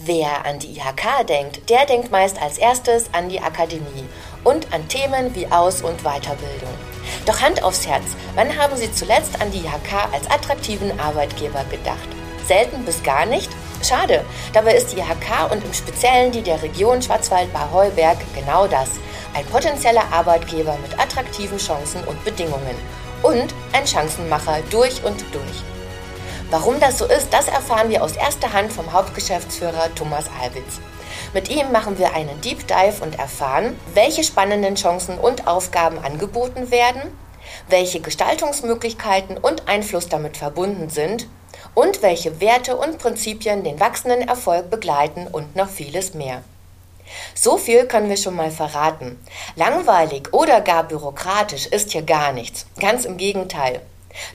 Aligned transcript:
Wer 0.00 0.46
an 0.46 0.60
die 0.60 0.78
IHK 0.78 1.26
denkt, 1.26 1.68
der 1.68 1.84
denkt 1.84 2.12
meist 2.12 2.40
als 2.40 2.56
erstes 2.56 3.06
an 3.12 3.28
die 3.28 3.40
Akademie 3.40 4.06
und 4.44 4.72
an 4.72 4.86
Themen 4.86 5.34
wie 5.34 5.48
Aus- 5.48 5.82
und 5.82 6.04
Weiterbildung. 6.04 6.72
Doch 7.26 7.40
Hand 7.40 7.64
aufs 7.64 7.84
Herz, 7.84 8.04
wann 8.36 8.56
haben 8.56 8.76
Sie 8.76 8.92
zuletzt 8.92 9.40
an 9.40 9.50
die 9.50 9.58
IHK 9.58 10.12
als 10.12 10.30
attraktiven 10.30 11.00
Arbeitgeber 11.00 11.64
gedacht? 11.64 12.08
Selten 12.46 12.84
bis 12.84 13.02
gar 13.02 13.26
nicht? 13.26 13.50
Schade, 13.82 14.24
dabei 14.52 14.76
ist 14.76 14.92
die 14.92 15.00
IHK 15.00 15.50
und 15.50 15.64
im 15.64 15.74
Speziellen 15.74 16.30
die 16.30 16.42
der 16.42 16.62
Region 16.62 17.02
Schwarzwald-Bar-Heuberg 17.02 18.18
genau 18.36 18.68
das. 18.68 18.90
Ein 19.34 19.46
potenzieller 19.46 20.04
Arbeitgeber 20.12 20.78
mit 20.80 20.96
attraktiven 20.96 21.58
Chancen 21.58 22.04
und 22.04 22.24
Bedingungen. 22.24 22.76
Und 23.24 23.52
ein 23.72 23.84
Chancenmacher 23.84 24.60
durch 24.70 25.02
und 25.02 25.24
durch. 25.32 25.77
Warum 26.50 26.80
das 26.80 26.96
so 26.96 27.04
ist, 27.04 27.28
das 27.30 27.46
erfahren 27.46 27.90
wir 27.90 28.02
aus 28.02 28.16
erster 28.16 28.54
Hand 28.54 28.72
vom 28.72 28.90
Hauptgeschäftsführer 28.94 29.94
Thomas 29.94 30.30
Albitz. 30.40 30.80
Mit 31.34 31.50
ihm 31.50 31.70
machen 31.72 31.98
wir 31.98 32.14
einen 32.14 32.40
Deep 32.40 32.66
Dive 32.66 33.02
und 33.02 33.18
erfahren, 33.18 33.78
welche 33.92 34.24
spannenden 34.24 34.74
Chancen 34.74 35.18
und 35.18 35.46
Aufgaben 35.46 35.98
angeboten 35.98 36.70
werden, 36.70 37.02
welche 37.68 38.00
Gestaltungsmöglichkeiten 38.00 39.36
und 39.36 39.68
Einfluss 39.68 40.08
damit 40.08 40.38
verbunden 40.38 40.88
sind 40.88 41.28
und 41.74 42.00
welche 42.00 42.40
Werte 42.40 42.78
und 42.78 42.96
Prinzipien 42.96 43.62
den 43.62 43.78
wachsenden 43.78 44.26
Erfolg 44.26 44.70
begleiten 44.70 45.26
und 45.26 45.54
noch 45.54 45.68
vieles 45.68 46.14
mehr. 46.14 46.42
So 47.34 47.58
viel 47.58 47.84
können 47.84 48.08
wir 48.08 48.16
schon 48.16 48.36
mal 48.36 48.50
verraten. 48.50 49.22
Langweilig 49.54 50.32
oder 50.32 50.62
gar 50.62 50.84
bürokratisch 50.84 51.66
ist 51.66 51.92
hier 51.92 52.02
gar 52.02 52.32
nichts. 52.32 52.64
Ganz 52.80 53.04
im 53.04 53.18
Gegenteil. 53.18 53.82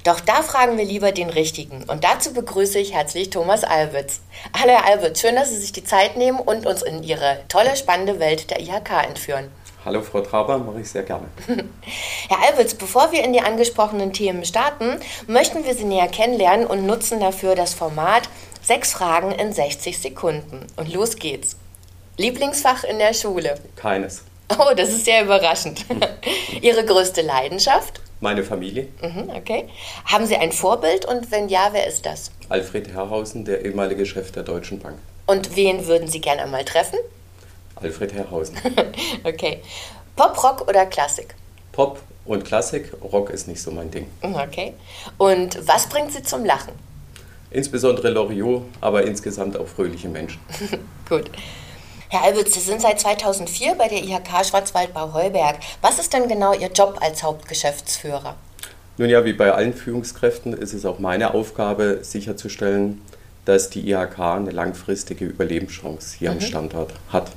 Doch 0.03 0.19
da 0.19 0.41
fragen 0.41 0.77
wir 0.77 0.85
lieber 0.85 1.11
den 1.11 1.29
Richtigen. 1.29 1.83
Und 1.83 2.03
dazu 2.03 2.33
begrüße 2.33 2.79
ich 2.79 2.93
herzlich 2.93 3.29
Thomas 3.29 3.63
Albitz. 3.63 4.21
Hallo 4.57 4.71
Herr 4.71 4.85
Albitz, 4.85 5.21
schön, 5.21 5.35
dass 5.35 5.49
Sie 5.49 5.57
sich 5.57 5.71
die 5.71 5.83
Zeit 5.83 6.17
nehmen 6.17 6.39
und 6.39 6.65
uns 6.65 6.81
in 6.81 7.03
Ihre 7.03 7.39
tolle, 7.47 7.75
spannende 7.75 8.19
Welt 8.19 8.49
der 8.49 8.59
IHK 8.59 9.07
entführen. 9.07 9.51
Hallo 9.85 10.01
Frau 10.01 10.21
Traber, 10.21 10.57
mache 10.59 10.79
ich 10.79 10.89
sehr 10.89 11.03
gerne. 11.03 11.25
Herr 12.29 12.43
Albitz, 12.47 12.73
bevor 12.73 13.11
wir 13.11 13.23
in 13.23 13.33
die 13.33 13.41
angesprochenen 13.41 14.13
Themen 14.13 14.45
starten, 14.45 14.99
möchten 15.27 15.65
wir 15.65 15.75
Sie 15.75 15.83
näher 15.83 16.07
kennenlernen 16.07 16.65
und 16.65 16.85
nutzen 16.85 17.19
dafür 17.19 17.55
das 17.55 17.73
Format 17.73 18.29
Sechs 18.63 18.93
Fragen 18.93 19.33
in 19.33 19.51
60 19.51 19.99
Sekunden. 19.99 20.65
Und 20.77 20.93
los 20.93 21.17
geht's. 21.17 21.57
Lieblingsfach 22.15 22.85
in 22.85 22.97
der 22.97 23.13
Schule? 23.13 23.55
Keines. 23.75 24.23
Oh, 24.57 24.73
das 24.73 24.89
ist 24.89 25.03
sehr 25.03 25.23
überraschend. 25.23 25.85
Ihre 26.61 26.85
größte 26.85 27.23
Leidenschaft? 27.23 27.99
Meine 28.23 28.41
Familie. 28.41 28.87
Mhm, 29.01 29.31
okay. 29.35 29.67
Haben 30.05 30.25
Sie 30.25 30.37
ein 30.37 30.53
Vorbild 30.53 31.03
und 31.03 31.29
wenn 31.29 31.49
ja, 31.49 31.67
wer 31.73 31.85
ist 31.85 32.05
das? 32.05 32.31
Alfred 32.47 32.87
Herrhausen, 32.87 33.43
der 33.43 33.65
ehemalige 33.65 34.05
Chef 34.05 34.31
der 34.31 34.43
Deutschen 34.43 34.79
Bank. 34.79 34.97
Und 35.25 35.57
wen 35.57 35.87
würden 35.87 36.07
Sie 36.07 36.21
gerne 36.21 36.43
einmal 36.43 36.63
treffen? 36.63 36.97
Alfred 37.75 38.13
Herrhausen. 38.13 38.55
okay. 39.25 39.59
Pop, 40.15 40.41
Rock 40.41 40.69
oder 40.69 40.85
Klassik? 40.85 41.35
Pop 41.73 41.99
und 42.23 42.45
Klassik. 42.45 42.93
Rock 43.03 43.29
ist 43.29 43.49
nicht 43.49 43.61
so 43.61 43.71
mein 43.71 43.91
Ding. 43.91 44.07
Mhm, 44.21 44.35
okay. 44.35 44.73
Und 45.17 45.59
was 45.67 45.89
bringt 45.89 46.13
Sie 46.13 46.23
zum 46.23 46.45
Lachen? 46.45 46.71
Insbesondere 47.51 48.09
Loriot, 48.09 48.63
aber 48.79 49.03
insgesamt 49.03 49.57
auch 49.57 49.67
fröhliche 49.67 50.07
Menschen. 50.07 50.39
Gut. 51.09 51.29
Herr 52.13 52.25
Albitz, 52.25 52.53
Sie 52.53 52.59
sind 52.59 52.79
seit 52.79 52.99
2004 52.99 53.73
bei 53.73 53.87
der 53.87 54.03
IHK 54.03 54.45
Schwarzwaldbau-Heuberg. 54.45 55.55
Was 55.81 55.97
ist 55.97 56.13
denn 56.13 56.27
genau 56.27 56.53
Ihr 56.53 56.69
Job 56.71 56.99
als 57.01 57.23
Hauptgeschäftsführer? 57.23 58.35
Nun 58.99 59.09
ja, 59.09 59.25
wie 59.25 59.33
bei 59.33 59.51
allen 59.51 59.73
Führungskräften 59.73 60.53
ist 60.53 60.73
es 60.73 60.85
auch 60.85 60.99
meine 60.99 61.33
Aufgabe, 61.33 62.03
sicherzustellen, 62.03 63.01
dass 63.45 63.71
die 63.71 63.89
IHK 63.89 64.19
eine 64.19 64.51
langfristige 64.51 65.25
Überlebenschance 65.25 66.15
hier 66.19 66.29
mhm. 66.29 66.37
am 66.37 66.41
Standort 66.41 66.93
hat. 67.11 67.31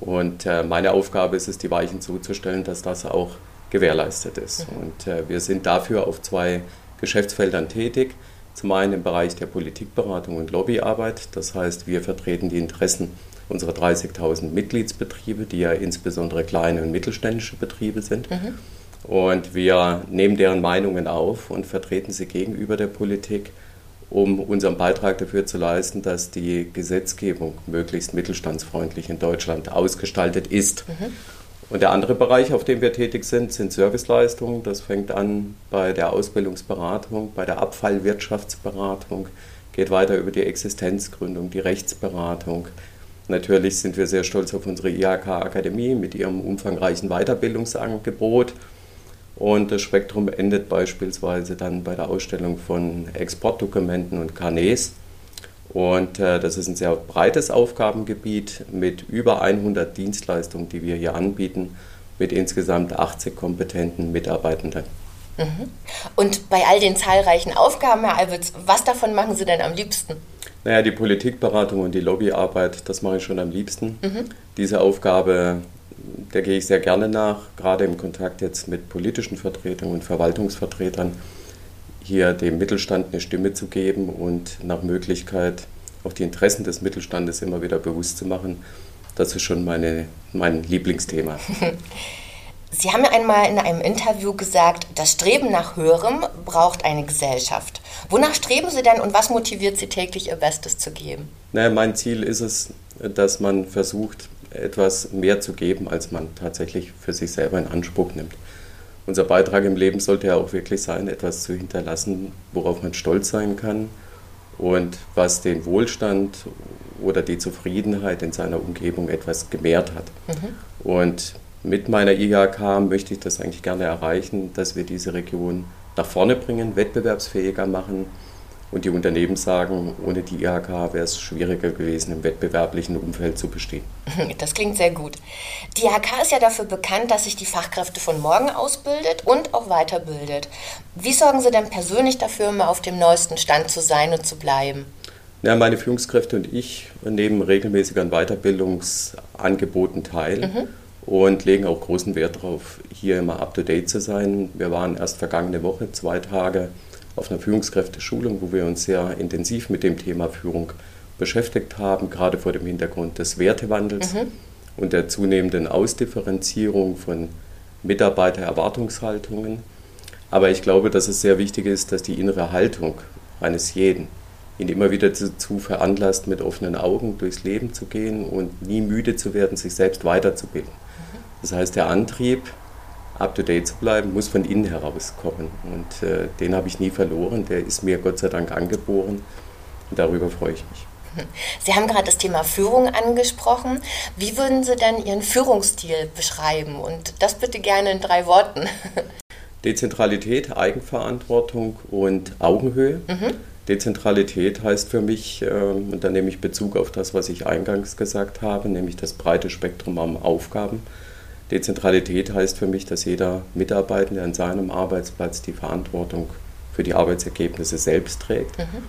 Und 0.00 0.46
äh, 0.46 0.62
meine 0.62 0.92
Aufgabe 0.92 1.36
ist 1.36 1.46
es, 1.48 1.58
die 1.58 1.70
Weichen 1.70 2.00
zuzustellen, 2.00 2.64
dass 2.64 2.80
das 2.80 3.04
auch 3.04 3.32
gewährleistet 3.68 4.38
ist. 4.38 4.70
Mhm. 4.70 4.76
Und 4.78 5.06
äh, 5.06 5.28
wir 5.28 5.40
sind 5.40 5.66
dafür 5.66 6.06
auf 6.06 6.22
zwei 6.22 6.62
Geschäftsfeldern 6.98 7.68
tätig. 7.68 8.14
Zum 8.54 8.72
einen 8.72 8.94
im 8.94 9.02
Bereich 9.02 9.36
der 9.36 9.46
Politikberatung 9.46 10.38
und 10.38 10.50
Lobbyarbeit. 10.50 11.28
Das 11.32 11.54
heißt, 11.54 11.86
wir 11.86 12.00
vertreten 12.00 12.48
die 12.48 12.56
Interessen 12.56 13.10
unsere 13.48 13.72
30.000 13.72 14.50
Mitgliedsbetriebe, 14.50 15.44
die 15.44 15.60
ja 15.60 15.72
insbesondere 15.72 16.44
kleine 16.44 16.82
und 16.82 16.90
mittelständische 16.90 17.56
Betriebe 17.56 18.02
sind. 18.02 18.30
Mhm. 18.30 18.54
Und 19.04 19.54
wir 19.54 20.02
nehmen 20.10 20.36
deren 20.36 20.60
Meinungen 20.60 21.06
auf 21.06 21.50
und 21.50 21.66
vertreten 21.66 22.12
sie 22.12 22.26
gegenüber 22.26 22.76
der 22.76 22.86
Politik, 22.86 23.50
um 24.08 24.40
unseren 24.40 24.76
Beitrag 24.76 25.18
dafür 25.18 25.44
zu 25.44 25.58
leisten, 25.58 26.00
dass 26.00 26.30
die 26.30 26.70
Gesetzgebung 26.72 27.54
möglichst 27.66 28.14
mittelstandsfreundlich 28.14 29.10
in 29.10 29.18
Deutschland 29.18 29.70
ausgestaltet 29.70 30.46
ist. 30.46 30.84
Mhm. 30.88 31.12
Und 31.70 31.82
der 31.82 31.90
andere 31.90 32.14
Bereich, 32.14 32.52
auf 32.52 32.64
dem 32.64 32.80
wir 32.80 32.92
tätig 32.92 33.24
sind, 33.24 33.52
sind 33.52 33.72
Serviceleistungen. 33.72 34.62
Das 34.62 34.80
fängt 34.80 35.10
an 35.10 35.54
bei 35.70 35.92
der 35.92 36.12
Ausbildungsberatung, 36.12 37.32
bei 37.34 37.44
der 37.44 37.58
Abfallwirtschaftsberatung, 37.58 39.28
geht 39.72 39.90
weiter 39.90 40.16
über 40.16 40.30
die 40.30 40.44
Existenzgründung, 40.44 41.50
die 41.50 41.58
Rechtsberatung, 41.58 42.68
Natürlich 43.28 43.78
sind 43.78 43.96
wir 43.96 44.06
sehr 44.06 44.24
stolz 44.24 44.52
auf 44.52 44.66
unsere 44.66 44.90
IHK-Akademie 44.90 45.94
mit 45.94 46.14
ihrem 46.14 46.40
umfangreichen 46.40 47.08
Weiterbildungsangebot. 47.08 48.52
Und 49.36 49.72
das 49.72 49.82
Spektrum 49.82 50.28
endet 50.28 50.68
beispielsweise 50.68 51.56
dann 51.56 51.82
bei 51.82 51.94
der 51.94 52.08
Ausstellung 52.08 52.58
von 52.58 53.08
Exportdokumenten 53.14 54.18
und 54.18 54.34
Carnets. 54.34 54.92
Und 55.70 56.20
äh, 56.20 56.38
das 56.38 56.56
ist 56.56 56.68
ein 56.68 56.76
sehr 56.76 56.94
breites 56.94 57.50
Aufgabengebiet 57.50 58.64
mit 58.70 59.02
über 59.08 59.42
100 59.42 59.96
Dienstleistungen, 59.96 60.68
die 60.68 60.82
wir 60.82 60.94
hier 60.94 61.14
anbieten, 61.14 61.76
mit 62.18 62.30
insgesamt 62.32 62.92
80 62.92 63.34
kompetenten 63.34 64.12
Mitarbeitenden. 64.12 64.84
Mhm. 65.36 65.70
Und 66.14 66.48
bei 66.48 66.62
all 66.68 66.78
den 66.78 66.96
zahlreichen 66.96 67.56
Aufgaben, 67.56 68.04
Herr 68.04 68.18
Albitz, 68.18 68.52
was 68.66 68.84
davon 68.84 69.14
machen 69.14 69.34
Sie 69.34 69.44
denn 69.44 69.60
am 69.62 69.74
liebsten? 69.74 70.14
Naja, 70.64 70.82
die 70.82 70.92
Politikberatung 70.92 71.80
und 71.80 71.94
die 71.94 72.00
Lobbyarbeit, 72.00 72.88
das 72.88 73.02
mache 73.02 73.18
ich 73.18 73.24
schon 73.24 73.38
am 73.38 73.50
liebsten. 73.50 73.98
Mhm. 74.02 74.24
Diese 74.56 74.80
Aufgabe, 74.80 75.58
der 76.32 76.42
gehe 76.42 76.56
ich 76.56 76.66
sehr 76.66 76.80
gerne 76.80 77.08
nach, 77.08 77.42
gerade 77.56 77.84
im 77.84 77.98
Kontakt 77.98 78.40
jetzt 78.40 78.66
mit 78.66 78.88
politischen 78.88 79.36
Vertretern 79.36 79.90
und 79.90 80.02
Verwaltungsvertretern, 80.02 81.12
hier 82.02 82.32
dem 82.32 82.58
Mittelstand 82.58 83.06
eine 83.12 83.20
Stimme 83.20 83.52
zu 83.52 83.66
geben 83.66 84.08
und 84.08 84.58
nach 84.62 84.82
Möglichkeit 84.82 85.66
auch 86.02 86.12
die 86.12 86.22
Interessen 86.22 86.64
des 86.64 86.82
Mittelstandes 86.82 87.42
immer 87.42 87.62
wieder 87.62 87.78
bewusst 87.78 88.18
zu 88.18 88.26
machen. 88.26 88.58
Das 89.16 89.34
ist 89.34 89.42
schon 89.42 89.64
meine, 89.64 90.06
mein 90.32 90.62
Lieblingsthema. 90.62 91.38
Sie 92.76 92.92
haben 92.92 93.04
ja 93.04 93.10
einmal 93.10 93.48
in 93.48 93.58
einem 93.58 93.80
Interview 93.80 94.32
gesagt, 94.32 94.86
das 94.96 95.12
Streben 95.12 95.50
nach 95.50 95.76
Höherem 95.76 96.26
braucht 96.44 96.84
eine 96.84 97.04
Gesellschaft. 97.04 97.80
Wonach 98.10 98.34
streben 98.34 98.68
Sie 98.70 98.82
denn 98.82 99.00
und 99.00 99.14
was 99.14 99.30
motiviert 99.30 99.76
Sie 99.76 99.86
täglich 99.86 100.28
Ihr 100.28 100.36
Bestes 100.36 100.78
zu 100.78 100.90
geben? 100.90 101.28
Naja, 101.52 101.70
mein 101.70 101.94
Ziel 101.94 102.22
ist 102.22 102.40
es, 102.40 102.70
dass 102.98 103.38
man 103.38 103.66
versucht, 103.66 104.28
etwas 104.50 105.12
mehr 105.12 105.40
zu 105.40 105.52
geben, 105.52 105.88
als 105.88 106.10
man 106.10 106.34
tatsächlich 106.34 106.92
für 107.00 107.12
sich 107.12 107.32
selber 107.32 107.58
in 107.58 107.68
Anspruch 107.68 108.12
nimmt. 108.14 108.32
Unser 109.06 109.24
Beitrag 109.24 109.64
im 109.64 109.76
Leben 109.76 110.00
sollte 110.00 110.28
ja 110.28 110.36
auch 110.36 110.52
wirklich 110.52 110.82
sein, 110.82 111.08
etwas 111.08 111.42
zu 111.42 111.54
hinterlassen, 111.54 112.32
worauf 112.52 112.82
man 112.82 112.94
stolz 112.94 113.28
sein 113.28 113.56
kann 113.56 113.88
und 114.58 114.96
was 115.14 115.42
den 115.42 115.64
Wohlstand 115.64 116.38
oder 117.02 117.22
die 117.22 117.38
Zufriedenheit 117.38 118.22
in 118.22 118.32
seiner 118.32 118.60
Umgebung 118.60 119.08
etwas 119.08 119.50
gemehrt 119.50 119.92
hat. 119.94 120.04
Mhm. 120.28 120.54
Und 120.84 121.34
mit 121.64 121.88
meiner 121.88 122.12
IHK 122.12 122.80
möchte 122.88 123.14
ich 123.14 123.20
das 123.20 123.40
eigentlich 123.40 123.62
gerne 123.62 123.84
erreichen, 123.84 124.52
dass 124.52 124.76
wir 124.76 124.84
diese 124.84 125.14
Region 125.14 125.64
nach 125.96 126.04
vorne 126.04 126.36
bringen, 126.36 126.76
wettbewerbsfähiger 126.76 127.66
machen 127.66 128.04
und 128.70 128.84
die 128.84 128.90
Unternehmen 128.90 129.36
sagen, 129.36 129.94
ohne 130.04 130.22
die 130.22 130.44
IHK 130.44 130.68
wäre 130.92 131.04
es 131.04 131.18
schwieriger 131.18 131.70
gewesen, 131.70 132.12
im 132.12 132.22
wettbewerblichen 132.22 132.98
Umfeld 132.98 133.38
zu 133.38 133.48
bestehen. 133.48 133.84
Das 134.38 134.52
klingt 134.52 134.76
sehr 134.76 134.90
gut. 134.90 135.16
Die 135.78 135.86
IHK 135.86 136.20
ist 136.22 136.32
ja 136.32 136.38
dafür 136.38 136.66
bekannt, 136.66 137.10
dass 137.10 137.24
sich 137.24 137.34
die 137.36 137.46
Fachkräfte 137.46 137.98
von 137.98 138.20
morgen 138.20 138.50
ausbildet 138.50 139.22
und 139.24 139.54
auch 139.54 139.70
weiterbildet. 139.70 140.48
Wie 140.96 141.14
sorgen 141.14 141.40
Sie 141.40 141.50
denn 141.50 141.70
persönlich 141.70 142.18
dafür, 142.18 142.50
immer 142.50 142.68
auf 142.68 142.82
dem 142.82 142.98
neuesten 142.98 143.38
Stand 143.38 143.70
zu 143.70 143.80
sein 143.80 144.12
und 144.12 144.26
zu 144.26 144.36
bleiben? 144.36 144.84
Ja, 145.42 145.56
meine 145.56 145.78
Führungskräfte 145.78 146.36
und 146.36 146.52
ich 146.52 146.88
nehmen 147.02 147.40
regelmäßig 147.40 147.98
an 147.98 148.10
Weiterbildungsangeboten 148.10 150.04
teil. 150.04 150.48
Mhm 150.48 150.68
und 151.06 151.44
legen 151.44 151.66
auch 151.66 151.80
großen 151.80 152.14
Wert 152.14 152.36
darauf, 152.36 152.80
hier 152.92 153.18
immer 153.18 153.40
up-to-date 153.40 153.88
zu 153.88 154.00
sein. 154.00 154.50
Wir 154.54 154.70
waren 154.70 154.96
erst 154.96 155.18
vergangene 155.18 155.62
Woche 155.62 155.92
zwei 155.92 156.18
Tage 156.18 156.68
auf 157.16 157.30
einer 157.30 157.40
Führungskräfteschulung, 157.40 158.40
wo 158.40 158.52
wir 158.52 158.64
uns 158.64 158.84
sehr 158.84 159.16
intensiv 159.18 159.70
mit 159.70 159.82
dem 159.82 159.98
Thema 159.98 160.28
Führung 160.28 160.72
beschäftigt 161.18 161.78
haben, 161.78 162.10
gerade 162.10 162.38
vor 162.38 162.52
dem 162.52 162.66
Hintergrund 162.66 163.18
des 163.18 163.38
Wertewandels 163.38 164.14
mhm. 164.14 164.32
und 164.76 164.92
der 164.92 165.08
zunehmenden 165.08 165.68
Ausdifferenzierung 165.68 166.96
von 166.96 167.28
Mitarbeitererwartungshaltungen. 167.82 169.58
Aber 170.30 170.50
ich 170.50 170.62
glaube, 170.62 170.90
dass 170.90 171.06
es 171.06 171.20
sehr 171.20 171.38
wichtig 171.38 171.66
ist, 171.66 171.92
dass 171.92 172.02
die 172.02 172.18
innere 172.18 172.50
Haltung 172.50 172.94
eines 173.40 173.74
jeden 173.74 174.08
ihn 174.58 174.68
immer 174.68 174.90
wieder 174.90 175.10
dazu 175.10 175.58
veranlasst, 175.58 176.26
mit 176.26 176.40
offenen 176.40 176.76
Augen 176.76 177.18
durchs 177.18 177.44
Leben 177.44 177.72
zu 177.72 177.86
gehen 177.86 178.24
und 178.24 178.62
nie 178.62 178.80
müde 178.80 179.16
zu 179.16 179.34
werden, 179.34 179.56
sich 179.56 179.74
selbst 179.74 180.04
weiterzubilden. 180.04 180.70
Das 181.44 181.52
heißt, 181.52 181.76
der 181.76 181.88
Antrieb, 181.88 182.50
up-to-date 183.18 183.68
zu 183.68 183.74
bleiben, 183.74 184.14
muss 184.14 184.28
von 184.28 184.46
innen 184.46 184.64
herauskommen. 184.64 185.50
Und 185.62 186.08
äh, 186.08 186.28
den 186.40 186.54
habe 186.54 186.68
ich 186.68 186.80
nie 186.80 186.88
verloren. 186.88 187.44
Der 187.44 187.58
ist 187.58 187.82
mir 187.82 187.98
Gott 187.98 188.18
sei 188.18 188.28
Dank 188.30 188.50
angeboren. 188.50 189.22
Und 189.90 189.98
darüber 189.98 190.30
freue 190.30 190.54
ich 190.54 190.64
mich. 190.70 190.86
Sie 191.62 191.74
haben 191.74 191.86
gerade 191.86 192.04
das 192.06 192.16
Thema 192.16 192.44
Führung 192.44 192.88
angesprochen. 192.88 193.82
Wie 194.16 194.38
würden 194.38 194.64
Sie 194.64 194.74
dann 194.74 195.04
Ihren 195.04 195.20
Führungsstil 195.20 196.08
beschreiben? 196.16 196.76
Und 196.76 197.12
das 197.18 197.34
bitte 197.34 197.60
gerne 197.60 197.90
in 197.90 198.00
drei 198.00 198.24
Worten. 198.24 198.62
Dezentralität, 199.66 200.56
Eigenverantwortung 200.56 201.76
und 201.90 202.32
Augenhöhe. 202.38 203.02
Mhm. 203.06 203.34
Dezentralität 203.68 204.62
heißt 204.62 204.88
für 204.88 205.02
mich, 205.02 205.42
äh, 205.42 205.50
und 205.50 206.04
da 206.04 206.08
nehme 206.08 206.30
ich 206.30 206.40
Bezug 206.40 206.74
auf 206.74 206.90
das, 206.90 207.12
was 207.12 207.28
ich 207.28 207.46
eingangs 207.46 207.98
gesagt 207.98 208.40
habe, 208.40 208.70
nämlich 208.70 208.96
das 208.96 209.12
breite 209.12 209.50
Spektrum 209.50 209.98
an 209.98 210.16
Aufgaben. 210.16 210.82
Dezentralität 211.54 212.34
heißt 212.34 212.58
für 212.58 212.66
mich, 212.66 212.84
dass 212.84 213.04
jeder 213.04 213.42
Mitarbeitende 213.54 214.22
an 214.22 214.34
seinem 214.34 214.72
Arbeitsplatz 214.72 215.40
die 215.40 215.52
Verantwortung 215.52 216.28
für 216.72 216.82
die 216.82 216.94
Arbeitsergebnisse 216.94 217.78
selbst 217.78 218.20
trägt. 218.20 218.58
Mhm. 218.58 218.82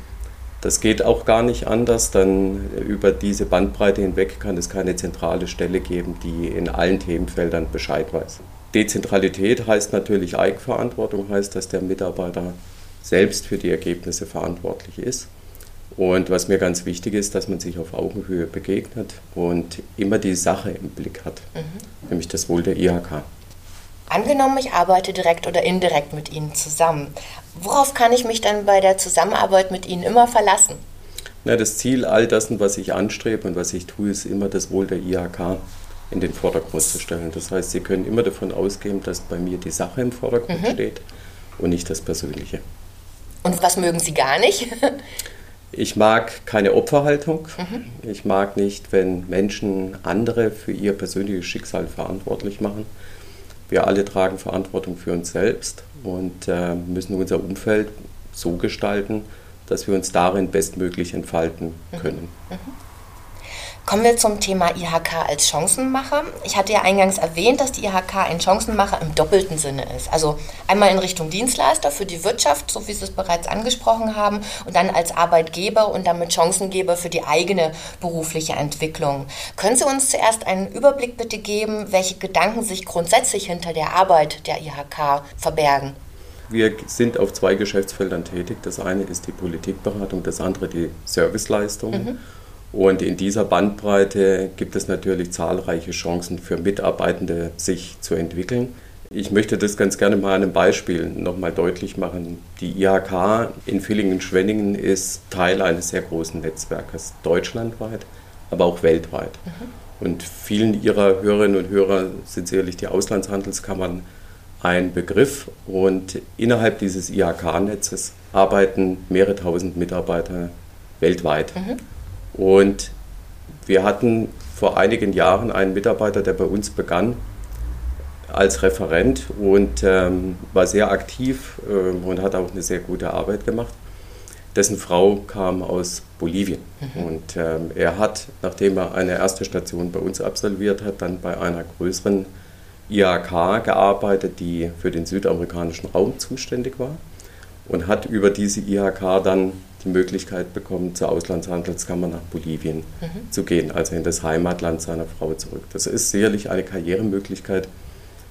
Das 0.62 0.82
geht 0.82 1.04
auch 1.04 1.26
gar 1.26 1.44
nicht 1.44 1.68
anders, 1.68 2.10
dann 2.10 2.72
über 2.88 3.12
diese 3.12 3.46
Bandbreite 3.46 4.02
hinweg 4.02 4.40
kann 4.40 4.58
es 4.58 4.68
keine 4.68 4.96
zentrale 4.96 5.48
Stelle 5.48 5.80
geben, 5.80 6.16
die 6.24 6.48
in 6.48 6.68
allen 6.68 7.00
Themenfeldern 7.00 7.68
Bescheid 7.72 8.12
weiß. 8.12 8.40
Dezentralität 8.74 9.68
heißt 9.68 9.94
natürlich 9.94 10.36
Eigenverantwortung, 10.36 11.30
heißt, 11.30 11.56
dass 11.56 11.68
der 11.68 11.82
Mitarbeiter 11.82 12.54
selbst 13.04 13.46
für 13.46 13.60
die 13.60 13.70
Ergebnisse 13.70 14.26
verantwortlich 14.26 14.98
ist. 14.98 15.28
Und 15.98 16.30
was 16.30 16.48
mir 16.50 16.58
ganz 16.58 16.86
wichtig 16.86 17.14
ist, 17.14 17.36
dass 17.36 17.48
man 17.48 17.60
sich 17.60 17.80
auf 17.80 17.94
Augenhöhe 17.94 18.48
begegnet 18.48 19.14
und 19.34 19.82
immer 19.96 20.18
die 20.18 20.36
Sache 20.36 20.72
im 20.72 20.90
Blick 20.90 21.24
hat, 21.24 21.42
mhm. 21.54 22.10
nämlich 22.10 22.28
das 22.28 22.50
Wohl 22.50 22.64
der 22.64 22.76
IHK. 22.76 23.24
Angenommen, 24.08 24.58
ich 24.58 24.72
arbeite 24.72 25.14
direkt 25.14 25.48
oder 25.48 25.64
indirekt 25.64 26.14
mit 26.14 26.32
Ihnen 26.32 26.54
zusammen. 26.54 27.14
Worauf 27.60 27.94
kann 27.94 28.12
ich 28.12 28.26
mich 28.26 28.42
dann 28.42 28.66
bei 28.66 28.82
der 28.82 28.98
Zusammenarbeit 28.98 29.72
mit 29.72 29.88
Ihnen 29.88 30.04
immer 30.04 30.28
verlassen? 30.28 30.76
Na, 31.46 31.56
das 31.56 31.78
Ziel 31.78 32.06
all 32.06 32.28
dessen, 32.28 32.60
was 32.60 32.78
ich 32.78 32.94
anstrebe 32.94 33.48
und 33.48 33.56
was 33.56 33.74
ich 33.74 33.86
tue, 33.86 34.10
ist 34.10 34.26
immer 34.26 34.50
das 34.50 34.72
Wohl 34.72 34.88
der 34.88 34.98
IHK 34.98 35.60
in 36.12 36.20
den 36.20 36.34
Vordergrund 36.34 36.84
zu 36.84 37.00
stellen. 37.00 37.32
Das 37.34 37.52
heißt, 37.52 37.72
Sie 37.72 37.80
können 37.80 38.06
immer 38.06 38.22
davon 38.22 38.52
ausgehen, 38.52 39.02
dass 39.02 39.22
bei 39.22 39.38
mir 39.38 39.58
die 39.58 39.72
Sache 39.72 40.02
im 40.02 40.12
Vordergrund 40.12 40.62
mhm. 40.62 40.74
steht 40.74 41.02
und 41.58 41.70
nicht 41.70 41.90
das 41.90 42.02
Persönliche. 42.02 42.60
Und 43.44 43.62
was 43.62 43.78
mögen 43.78 44.00
Sie 44.00 44.14
gar 44.14 44.40
nicht? 44.40 44.68
ich 45.72 45.96
mag 45.96 46.46
keine 46.46 46.74
Opferhaltung. 46.74 47.48
Mhm. 47.58 48.10
Ich 48.10 48.26
mag 48.26 48.58
nicht, 48.58 48.92
wenn 48.92 49.28
Menschen 49.28 49.98
andere 50.04 50.52
für 50.52 50.72
ihr 50.72 50.94
persönliches 50.94 51.46
Schicksal 51.46 51.88
verantwortlich 51.88 52.62
machen. 52.62 52.86
Wir 53.70 53.88
alle 53.88 54.06
tragen 54.06 54.38
Verantwortung 54.38 54.96
für 54.96 55.12
uns 55.12 55.32
selbst 55.32 55.84
und 56.04 56.48
äh, 56.48 56.76
müssen 56.76 57.16
unser 57.16 57.40
Umfeld 57.40 57.90
so 58.32 58.52
gestalten, 58.58 59.24
dass 59.68 59.88
wir 59.88 59.96
uns 59.96 60.12
darin 60.12 60.50
bestmöglich 60.50 61.14
entfalten 61.14 61.74
mhm. 61.92 61.98
können. 61.98 62.28
Mhm. 62.50 62.85
Kommen 63.86 64.04
wir 64.04 64.18
zum 64.18 64.40
Thema 64.40 64.76
IHK 64.76 65.30
als 65.30 65.48
Chancenmacher. 65.48 66.24
Ich 66.44 66.58
hatte 66.58 66.74
ja 66.74 66.82
eingangs 66.82 67.20
erwähnt, 67.20 67.62
dass 67.62 67.72
die 67.72 67.86
IHK 67.86 68.16
ein 68.16 68.42
Chancenmacher 68.42 69.00
im 69.00 69.14
doppelten 69.14 69.60
Sinne 69.60 69.86
ist. 69.96 70.12
Also 70.12 70.40
einmal 70.66 70.90
in 70.90 70.98
Richtung 70.98 71.30
Dienstleister 71.30 71.92
für 71.92 72.08
die 72.08 72.24
Wirtschaft, 72.24 72.72
so 72.72 72.88
wie 72.88 72.94
Sie 72.94 73.04
es 73.04 73.12
bereits 73.12 73.48
angesprochen 73.48 74.16
haben, 74.16 74.40
und 74.66 74.76
dann 74.76 74.90
als 74.90 75.16
Arbeitgeber 75.16 75.94
und 75.94 76.08
damit 76.08 76.34
Chancengeber 76.34 76.98
für 76.98 77.10
die 77.10 77.26
eigene 77.26 77.74
berufliche 78.02 78.54
Entwicklung. 78.54 79.28
Können 79.56 79.76
Sie 79.76 79.86
uns 79.86 80.10
zuerst 80.10 80.48
einen 80.48 80.72
Überblick 80.72 81.16
bitte 81.16 81.38
geben, 81.38 81.92
welche 81.92 82.16
Gedanken 82.16 82.64
sich 82.64 82.86
grundsätzlich 82.86 83.46
hinter 83.46 83.72
der 83.72 83.94
Arbeit 83.94 84.48
der 84.48 84.62
IHK 84.62 85.22
verbergen? 85.38 85.94
Wir 86.50 86.74
sind 86.88 87.20
auf 87.20 87.34
zwei 87.34 87.54
Geschäftsfeldern 87.54 88.26
tätig. 88.26 88.58
Das 88.64 88.80
eine 88.80 89.04
ist 89.04 89.28
die 89.28 89.32
Politikberatung, 89.32 90.24
das 90.24 90.42
andere 90.42 90.68
die 90.70 90.90
Serviceleistungen. 91.06 92.04
Mhm. 92.04 92.20
Und 92.76 93.02
in 93.02 93.16
dieser 93.16 93.46
Bandbreite 93.46 94.50
gibt 94.58 94.76
es 94.76 94.90
natürlich 94.90 95.32
zahlreiche 95.32 95.92
Chancen 95.92 96.40
für 96.40 96.58
Mitarbeitende, 96.58 97.52
sich 97.56 97.96
zu 98.02 98.16
entwickeln. 98.16 98.74
Ich 99.10 99.32
möchte 99.32 99.58
das 99.58 99.78
ganz 99.78 99.98
gerne 99.98 100.18
mal 100.18 100.36
an 100.36 100.44
einem 100.44 100.52
Beispiel 100.52 101.06
nochmal 101.06 101.54
deutlich 101.54 101.96
machen. 101.96 102.40
Die 102.60 102.84
IHK 102.84 103.54
in 103.66 103.80
Villingen-Schwenningen 103.80 104.76
ist 104.76 105.22
Teil 105.30 105.62
eines 105.62 105.90
sehr 105.90 106.02
großen 106.02 106.42
Netzwerkes, 106.42 107.14
deutschlandweit, 107.24 108.06
aber 108.52 108.66
auch 108.66 108.84
weltweit. 108.84 109.32
Mhm. 109.46 110.06
Und 110.06 110.24
vielen 110.24 110.84
Ihrer 110.84 111.22
Hörerinnen 111.22 111.56
und 111.56 111.70
Hörer 111.70 112.08
sind 112.26 112.50
sicherlich 112.50 112.76
die 112.76 112.88
Auslandshandelskammern 112.88 114.02
ein 114.62 114.94
Begriff. 114.94 115.50
Und 115.66 116.22
innerhalb 116.36 116.80
dieses 116.80 117.10
IHK-Netzes 117.10 118.12
arbeiten 118.34 118.98
mehrere 119.08 119.36
tausend 119.36 119.78
Mitarbeiter 119.78 120.50
weltweit. 121.00 121.56
Mhm. 121.56 121.78
Und 122.38 122.92
wir 123.66 123.84
hatten 123.84 124.30
vor 124.56 124.78
einigen 124.78 125.14
Jahren 125.14 125.52
einen 125.52 125.74
Mitarbeiter, 125.74 126.22
der 126.22 126.34
bei 126.34 126.46
uns 126.46 126.70
begann 126.70 127.16
als 128.32 128.64
Referent 128.64 129.26
und 129.40 129.84
ähm, 129.84 130.38
war 130.54 130.68
sehr 130.68 130.92
aktiv 130.92 131.62
ähm, 131.70 132.04
und 132.04 132.22
hat 132.22 132.36
auch 132.36 132.52
eine 132.52 132.62
sehr 132.62 132.80
gute 132.80 133.14
Arbeit 133.14 133.46
gemacht. 133.46 133.74
Dessen 134.56 134.78
Frau 134.78 135.18
kam 135.28 135.62
aus 135.62 136.02
Bolivien 136.18 136.60
mhm. 136.80 137.04
und 137.04 137.38
ähm, 137.38 137.72
er 137.76 137.98
hat, 137.98 138.28
nachdem 138.42 138.78
er 138.78 138.96
eine 138.96 139.12
erste 139.12 139.46
Station 139.46 139.92
bei 139.92 140.00
uns 140.00 140.22
absolviert 140.22 140.82
hat, 140.84 141.02
dann 141.02 141.20
bei 141.20 141.38
einer 141.40 141.66
größeren 141.78 142.26
IAK 142.90 143.64
gearbeitet, 143.64 144.40
die 144.40 144.72
für 144.80 144.92
den 144.92 145.06
südamerikanischen 145.06 145.90
Raum 145.90 146.18
zuständig 146.20 146.80
war 146.80 146.96
und 147.68 147.88
hat 147.88 148.06
über 148.06 148.30
diese 148.30 148.62
IHK 148.62 149.24
dann 149.24 149.54
die 149.86 149.90
Möglichkeit 149.90 150.54
bekommen, 150.54 150.96
zur 150.96 151.10
Auslandshandelskammer 151.10 152.08
nach 152.08 152.22
Bolivien 152.32 152.78
mhm. 152.78 153.32
zu 153.32 153.44
gehen, 153.44 153.72
also 153.72 153.96
in 153.96 154.04
das 154.04 154.24
Heimatland 154.24 154.82
seiner 154.82 155.06
Frau 155.06 155.34
zurück. 155.34 155.64
Das 155.72 155.88
ist 155.88 156.12
sicherlich 156.12 156.50
eine 156.50 156.64
Karrieremöglichkeit, 156.64 157.68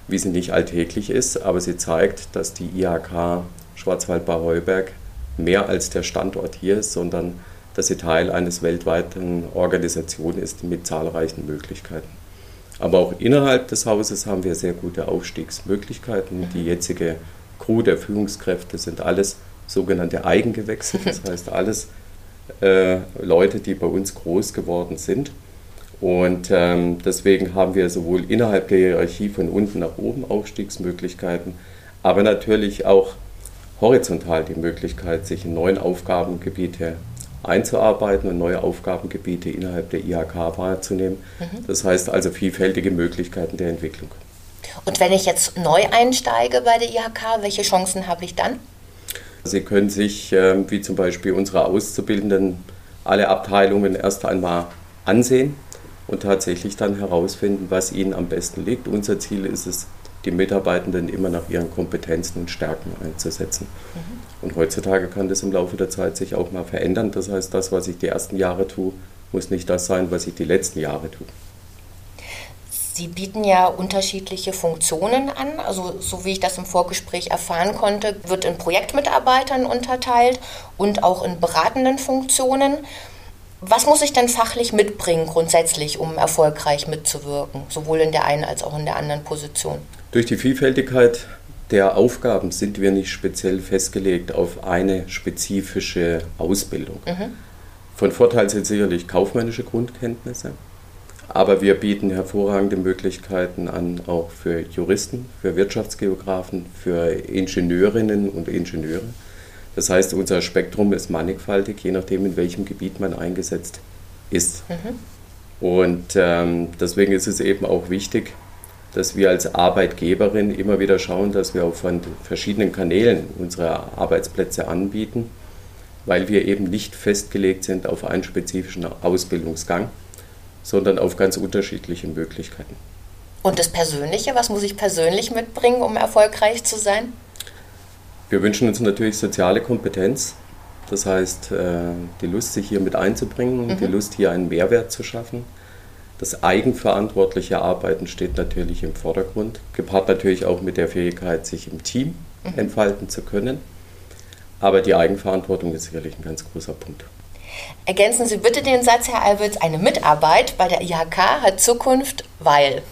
wie 0.08 0.18
sie 0.18 0.28
nicht 0.28 0.52
alltäglich 0.52 1.10
ist, 1.10 1.40
aber 1.40 1.60
sie 1.60 1.76
zeigt, 1.76 2.36
dass 2.36 2.52
die 2.52 2.68
IHK 2.76 3.44
Schwarzwald-Bar-Heuberg 3.76 4.92
mehr 5.36 5.68
als 5.68 5.90
der 5.90 6.02
Standort 6.02 6.56
hier 6.56 6.78
ist, 6.78 6.92
sondern 6.92 7.34
dass 7.74 7.88
sie 7.88 7.96
Teil 7.96 8.30
eines 8.30 8.62
weltweiten 8.62 9.44
Organisation 9.54 10.38
ist 10.38 10.62
mit 10.62 10.86
zahlreichen 10.86 11.46
Möglichkeiten. 11.46 12.08
Aber 12.78 12.98
auch 12.98 13.14
innerhalb 13.18 13.68
des 13.68 13.86
Hauses 13.86 14.26
haben 14.26 14.44
wir 14.44 14.54
sehr 14.54 14.72
gute 14.72 15.08
Aufstiegsmöglichkeiten. 15.08 16.40
Mhm. 16.40 16.48
Die 16.54 16.64
jetzige 16.64 17.16
Crew 17.58 17.82
der 17.82 17.98
Führungskräfte 17.98 18.78
sind 18.78 19.00
alles 19.00 19.36
sogenannte 19.66 20.24
Eigengewächse, 20.24 20.98
das 21.04 21.22
heißt 21.28 21.50
alles 21.50 21.88
äh, 22.60 22.98
Leute, 23.20 23.60
die 23.60 23.74
bei 23.74 23.86
uns 23.86 24.14
groß 24.14 24.52
geworden 24.52 24.96
sind. 24.96 25.30
Und 26.00 26.50
ähm, 26.50 26.98
deswegen 27.02 27.54
haben 27.54 27.74
wir 27.74 27.88
sowohl 27.88 28.30
innerhalb 28.30 28.68
der 28.68 28.78
Hierarchie 28.78 29.28
von 29.28 29.48
unten 29.48 29.78
nach 29.78 29.96
oben 29.96 30.28
Aufstiegsmöglichkeiten, 30.28 31.54
aber 32.02 32.22
natürlich 32.22 32.84
auch 32.84 33.14
horizontal 33.80 34.44
die 34.44 34.54
Möglichkeit, 34.58 35.26
sich 35.26 35.44
in 35.44 35.54
neuen 35.54 35.78
Aufgabengebiete 35.78 36.96
einzuarbeiten 37.42 38.30
und 38.30 38.38
neue 38.38 38.62
Aufgabengebiete 38.62 39.50
innerhalb 39.50 39.90
der 39.90 40.00
IHK 40.00 40.58
wahrzunehmen. 40.58 41.22
Mhm. 41.38 41.66
Das 41.66 41.84
heißt 41.84 42.10
also 42.10 42.30
vielfältige 42.30 42.90
Möglichkeiten 42.90 43.56
der 43.56 43.68
Entwicklung. 43.68 44.10
Und 44.84 45.00
wenn 45.00 45.12
ich 45.12 45.24
jetzt 45.26 45.56
neu 45.58 45.82
einsteige 45.90 46.62
bei 46.62 46.78
der 46.78 46.88
IHK, 46.88 47.42
welche 47.42 47.62
Chancen 47.62 48.06
habe 48.06 48.24
ich 48.24 48.34
dann? 48.34 48.58
Sie 49.44 49.60
können 49.60 49.90
sich, 49.90 50.32
ähm, 50.32 50.64
wie 50.70 50.80
zum 50.80 50.96
Beispiel 50.96 51.32
unsere 51.32 51.66
Auszubildenden, 51.66 52.58
alle 53.04 53.28
Abteilungen 53.28 53.94
erst 53.94 54.24
einmal 54.24 54.66
ansehen 55.04 55.54
und 56.06 56.22
tatsächlich 56.22 56.76
dann 56.76 56.96
herausfinden, 56.96 57.66
was 57.68 57.92
ihnen 57.92 58.14
am 58.14 58.26
besten 58.26 58.64
liegt. 58.64 58.88
Unser 58.88 59.18
Ziel 59.18 59.44
ist 59.44 59.66
es, 59.66 59.86
die 60.24 60.30
Mitarbeitenden 60.30 61.10
immer 61.10 61.28
nach 61.28 61.50
ihren 61.50 61.70
Kompetenzen 61.70 62.40
und 62.40 62.50
Stärken 62.50 62.92
einzusetzen. 63.04 63.66
Mhm. 63.94 64.48
Und 64.48 64.56
heutzutage 64.56 65.08
kann 65.08 65.28
das 65.28 65.42
im 65.42 65.52
Laufe 65.52 65.76
der 65.76 65.90
Zeit 65.90 66.16
sich 66.16 66.34
auch 66.34 66.50
mal 66.50 66.64
verändern. 66.64 67.10
Das 67.10 67.28
heißt, 67.28 67.52
das, 67.52 67.70
was 67.72 67.88
ich 67.88 67.98
die 67.98 68.08
ersten 68.08 68.38
Jahre 68.38 68.66
tue, 68.66 68.92
muss 69.32 69.50
nicht 69.50 69.68
das 69.68 69.86
sein, 69.86 70.10
was 70.10 70.26
ich 70.26 70.34
die 70.34 70.44
letzten 70.44 70.78
Jahre 70.78 71.10
tue. 71.10 71.26
Sie 72.94 73.08
bieten 73.08 73.42
ja 73.42 73.66
unterschiedliche 73.66 74.52
Funktionen 74.52 75.28
an. 75.28 75.58
Also 75.58 75.96
so 75.98 76.24
wie 76.24 76.30
ich 76.30 76.40
das 76.40 76.58
im 76.58 76.64
Vorgespräch 76.64 77.32
erfahren 77.32 77.74
konnte, 77.74 78.14
wird 78.28 78.44
in 78.44 78.56
Projektmitarbeitern 78.56 79.66
unterteilt 79.66 80.38
und 80.76 81.02
auch 81.02 81.24
in 81.24 81.40
beratenden 81.40 81.98
Funktionen. 81.98 82.76
Was 83.60 83.86
muss 83.86 84.00
ich 84.02 84.12
denn 84.12 84.28
fachlich 84.28 84.72
mitbringen 84.72 85.26
grundsätzlich, 85.26 85.98
um 85.98 86.18
erfolgreich 86.18 86.86
mitzuwirken, 86.86 87.62
sowohl 87.68 87.98
in 87.98 88.12
der 88.12 88.26
einen 88.26 88.44
als 88.44 88.62
auch 88.62 88.78
in 88.78 88.84
der 88.84 88.94
anderen 88.94 89.24
Position? 89.24 89.78
Durch 90.12 90.26
die 90.26 90.36
Vielfältigkeit 90.36 91.26
der 91.72 91.96
Aufgaben 91.96 92.52
sind 92.52 92.80
wir 92.80 92.92
nicht 92.92 93.10
speziell 93.10 93.58
festgelegt 93.58 94.32
auf 94.32 94.62
eine 94.62 95.08
spezifische 95.08 96.22
Ausbildung. 96.38 97.00
Mhm. 97.06 97.32
Von 97.96 98.12
Vorteil 98.12 98.48
sind 98.50 98.66
sicherlich 98.66 99.08
kaufmännische 99.08 99.64
Grundkenntnisse, 99.64 100.52
aber 101.28 101.60
wir 101.60 101.74
bieten 101.74 102.10
hervorragende 102.10 102.76
Möglichkeiten 102.76 103.68
an, 103.68 104.00
auch 104.06 104.30
für 104.30 104.60
Juristen, 104.60 105.26
für 105.40 105.56
Wirtschaftsgeografen, 105.56 106.66
für 106.74 107.10
Ingenieurinnen 107.10 108.28
und 108.28 108.48
Ingenieure. 108.48 109.02
Das 109.74 109.90
heißt, 109.90 110.14
unser 110.14 110.40
Spektrum 110.42 110.92
ist 110.92 111.10
mannigfaltig, 111.10 111.82
je 111.82 111.92
nachdem, 111.92 112.26
in 112.26 112.36
welchem 112.36 112.64
Gebiet 112.64 113.00
man 113.00 113.14
eingesetzt 113.14 113.80
ist. 114.30 114.62
Mhm. 114.68 114.98
Und 115.60 116.14
ähm, 116.14 116.68
deswegen 116.78 117.12
ist 117.12 117.26
es 117.26 117.40
eben 117.40 117.64
auch 117.64 117.90
wichtig, 117.90 118.32
dass 118.94 119.16
wir 119.16 119.30
als 119.30 119.54
Arbeitgeberin 119.54 120.54
immer 120.54 120.78
wieder 120.78 120.98
schauen, 120.98 121.32
dass 121.32 121.54
wir 121.54 121.64
auf 121.64 121.84
verschiedenen 122.22 122.70
Kanälen 122.70 123.24
unsere 123.38 123.98
Arbeitsplätze 123.98 124.68
anbieten, 124.68 125.30
weil 126.06 126.28
wir 126.28 126.46
eben 126.46 126.64
nicht 126.64 126.94
festgelegt 126.94 127.64
sind 127.64 127.88
auf 127.88 128.04
einen 128.04 128.22
spezifischen 128.22 128.86
Ausbildungsgang, 129.02 129.88
sondern 130.64 130.98
auf 130.98 131.16
ganz 131.16 131.36
unterschiedliche 131.36 132.08
Möglichkeiten. 132.08 132.74
Und 133.42 133.60
das 133.60 133.68
Persönliche, 133.68 134.34
was 134.34 134.48
muss 134.48 134.64
ich 134.64 134.76
persönlich 134.76 135.30
mitbringen, 135.30 135.82
um 135.82 135.96
erfolgreich 135.96 136.64
zu 136.64 136.76
sein? 136.76 137.12
Wir 138.30 138.42
wünschen 138.42 138.66
uns 138.66 138.80
natürlich 138.80 139.16
soziale 139.16 139.60
Kompetenz, 139.60 140.34
das 140.90 141.06
heißt 141.06 141.52
äh, 141.52 141.92
die 142.20 142.26
Lust, 142.26 142.54
sich 142.54 142.68
hier 142.68 142.80
mit 142.80 142.96
einzubringen, 142.96 143.68
mhm. 143.68 143.76
die 143.76 143.86
Lust, 143.86 144.14
hier 144.14 144.32
einen 144.32 144.48
Mehrwert 144.48 144.90
zu 144.90 145.04
schaffen 145.04 145.44
das 146.18 146.42
eigenverantwortliche 146.42 147.60
Arbeiten 147.60 148.06
steht 148.06 148.36
natürlich 148.36 148.82
im 148.82 148.94
Vordergrund, 148.94 149.60
gepaart 149.72 150.08
natürlich 150.08 150.44
auch 150.44 150.62
mit 150.62 150.76
der 150.76 150.88
Fähigkeit, 150.88 151.46
sich 151.46 151.70
im 151.70 151.82
Team 151.82 152.14
mhm. 152.44 152.58
entfalten 152.58 153.08
zu 153.08 153.22
können. 153.22 153.58
Aber 154.60 154.80
die 154.80 154.94
Eigenverantwortung 154.94 155.74
ist 155.74 155.84
sicherlich 155.84 156.16
ein 156.18 156.24
ganz 156.24 156.44
großer 156.50 156.72
Punkt. 156.72 157.04
Ergänzen 157.86 158.26
Sie 158.26 158.38
bitte 158.38 158.62
den 158.62 158.82
Satz, 158.82 159.08
Herr 159.08 159.22
Alwitz, 159.22 159.56
eine 159.58 159.78
Mitarbeit 159.78 160.56
bei 160.56 160.68
der 160.68 160.80
IHK 160.80 161.16
hat 161.42 161.60
Zukunft, 161.60 162.24
weil 162.38 162.82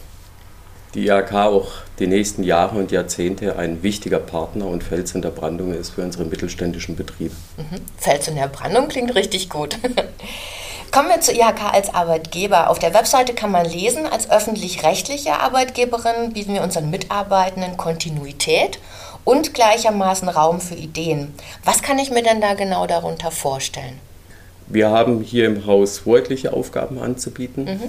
die 0.95 1.07
IHK 1.07 1.33
auch 1.33 1.69
die 1.99 2.07
nächsten 2.07 2.45
Jahre 2.45 2.77
und 2.77 2.93
Jahrzehnte 2.93 3.57
ein 3.57 3.83
wichtiger 3.83 4.19
Partner 4.19 4.67
und 4.67 4.85
Fels 4.85 5.15
in 5.15 5.23
der 5.23 5.31
Brandung 5.31 5.73
ist 5.73 5.91
für 5.91 6.03
unsere 6.03 6.25
mittelständischen 6.25 6.97
Betriebe. 6.97 7.35
Mhm. 7.57 7.81
Fels 7.97 8.29
in 8.29 8.37
der 8.37 8.49
Brandung 8.49 8.89
klingt 8.89 9.15
richtig 9.15 9.49
gut. 9.49 9.79
Kommen 10.91 11.09
wir 11.09 11.23
zur 11.23 11.35
IHK 11.35 11.73
als 11.73 11.95
Arbeitgeber. 11.95 12.69
Auf 12.69 12.79
der 12.79 12.93
Webseite 12.93 13.33
kann 13.33 13.51
man 13.51 13.65
lesen, 13.65 14.07
als 14.07 14.31
öffentlich-rechtliche 14.31 15.41
Arbeitgeberin 15.41 16.35
bieten 16.35 16.53
wir 16.53 16.63
unseren 16.63 16.91
Mitarbeitenden 16.91 17.79
Kontinuität 17.79 18.79
und 19.25 19.55
gleichermaßen 19.55 20.29
Raum 20.29 20.61
für 20.61 20.75
Ideen. 20.75 21.33
Was 21.65 21.81
kann 21.81 21.99
ich 21.99 22.11
mir 22.11 22.23
denn 22.23 22.43
da 22.43 22.53
genau 22.53 22.87
darunter 22.87 23.31
vorstellen? 23.31 23.99
Wir 24.73 24.89
haben 24.89 25.21
hier 25.21 25.45
im 25.47 25.67
Haus 25.67 26.07
hoheitliche 26.07 26.55
Aufgaben 26.55 26.99
anzubieten, 26.99 27.65
mhm. 27.65 27.81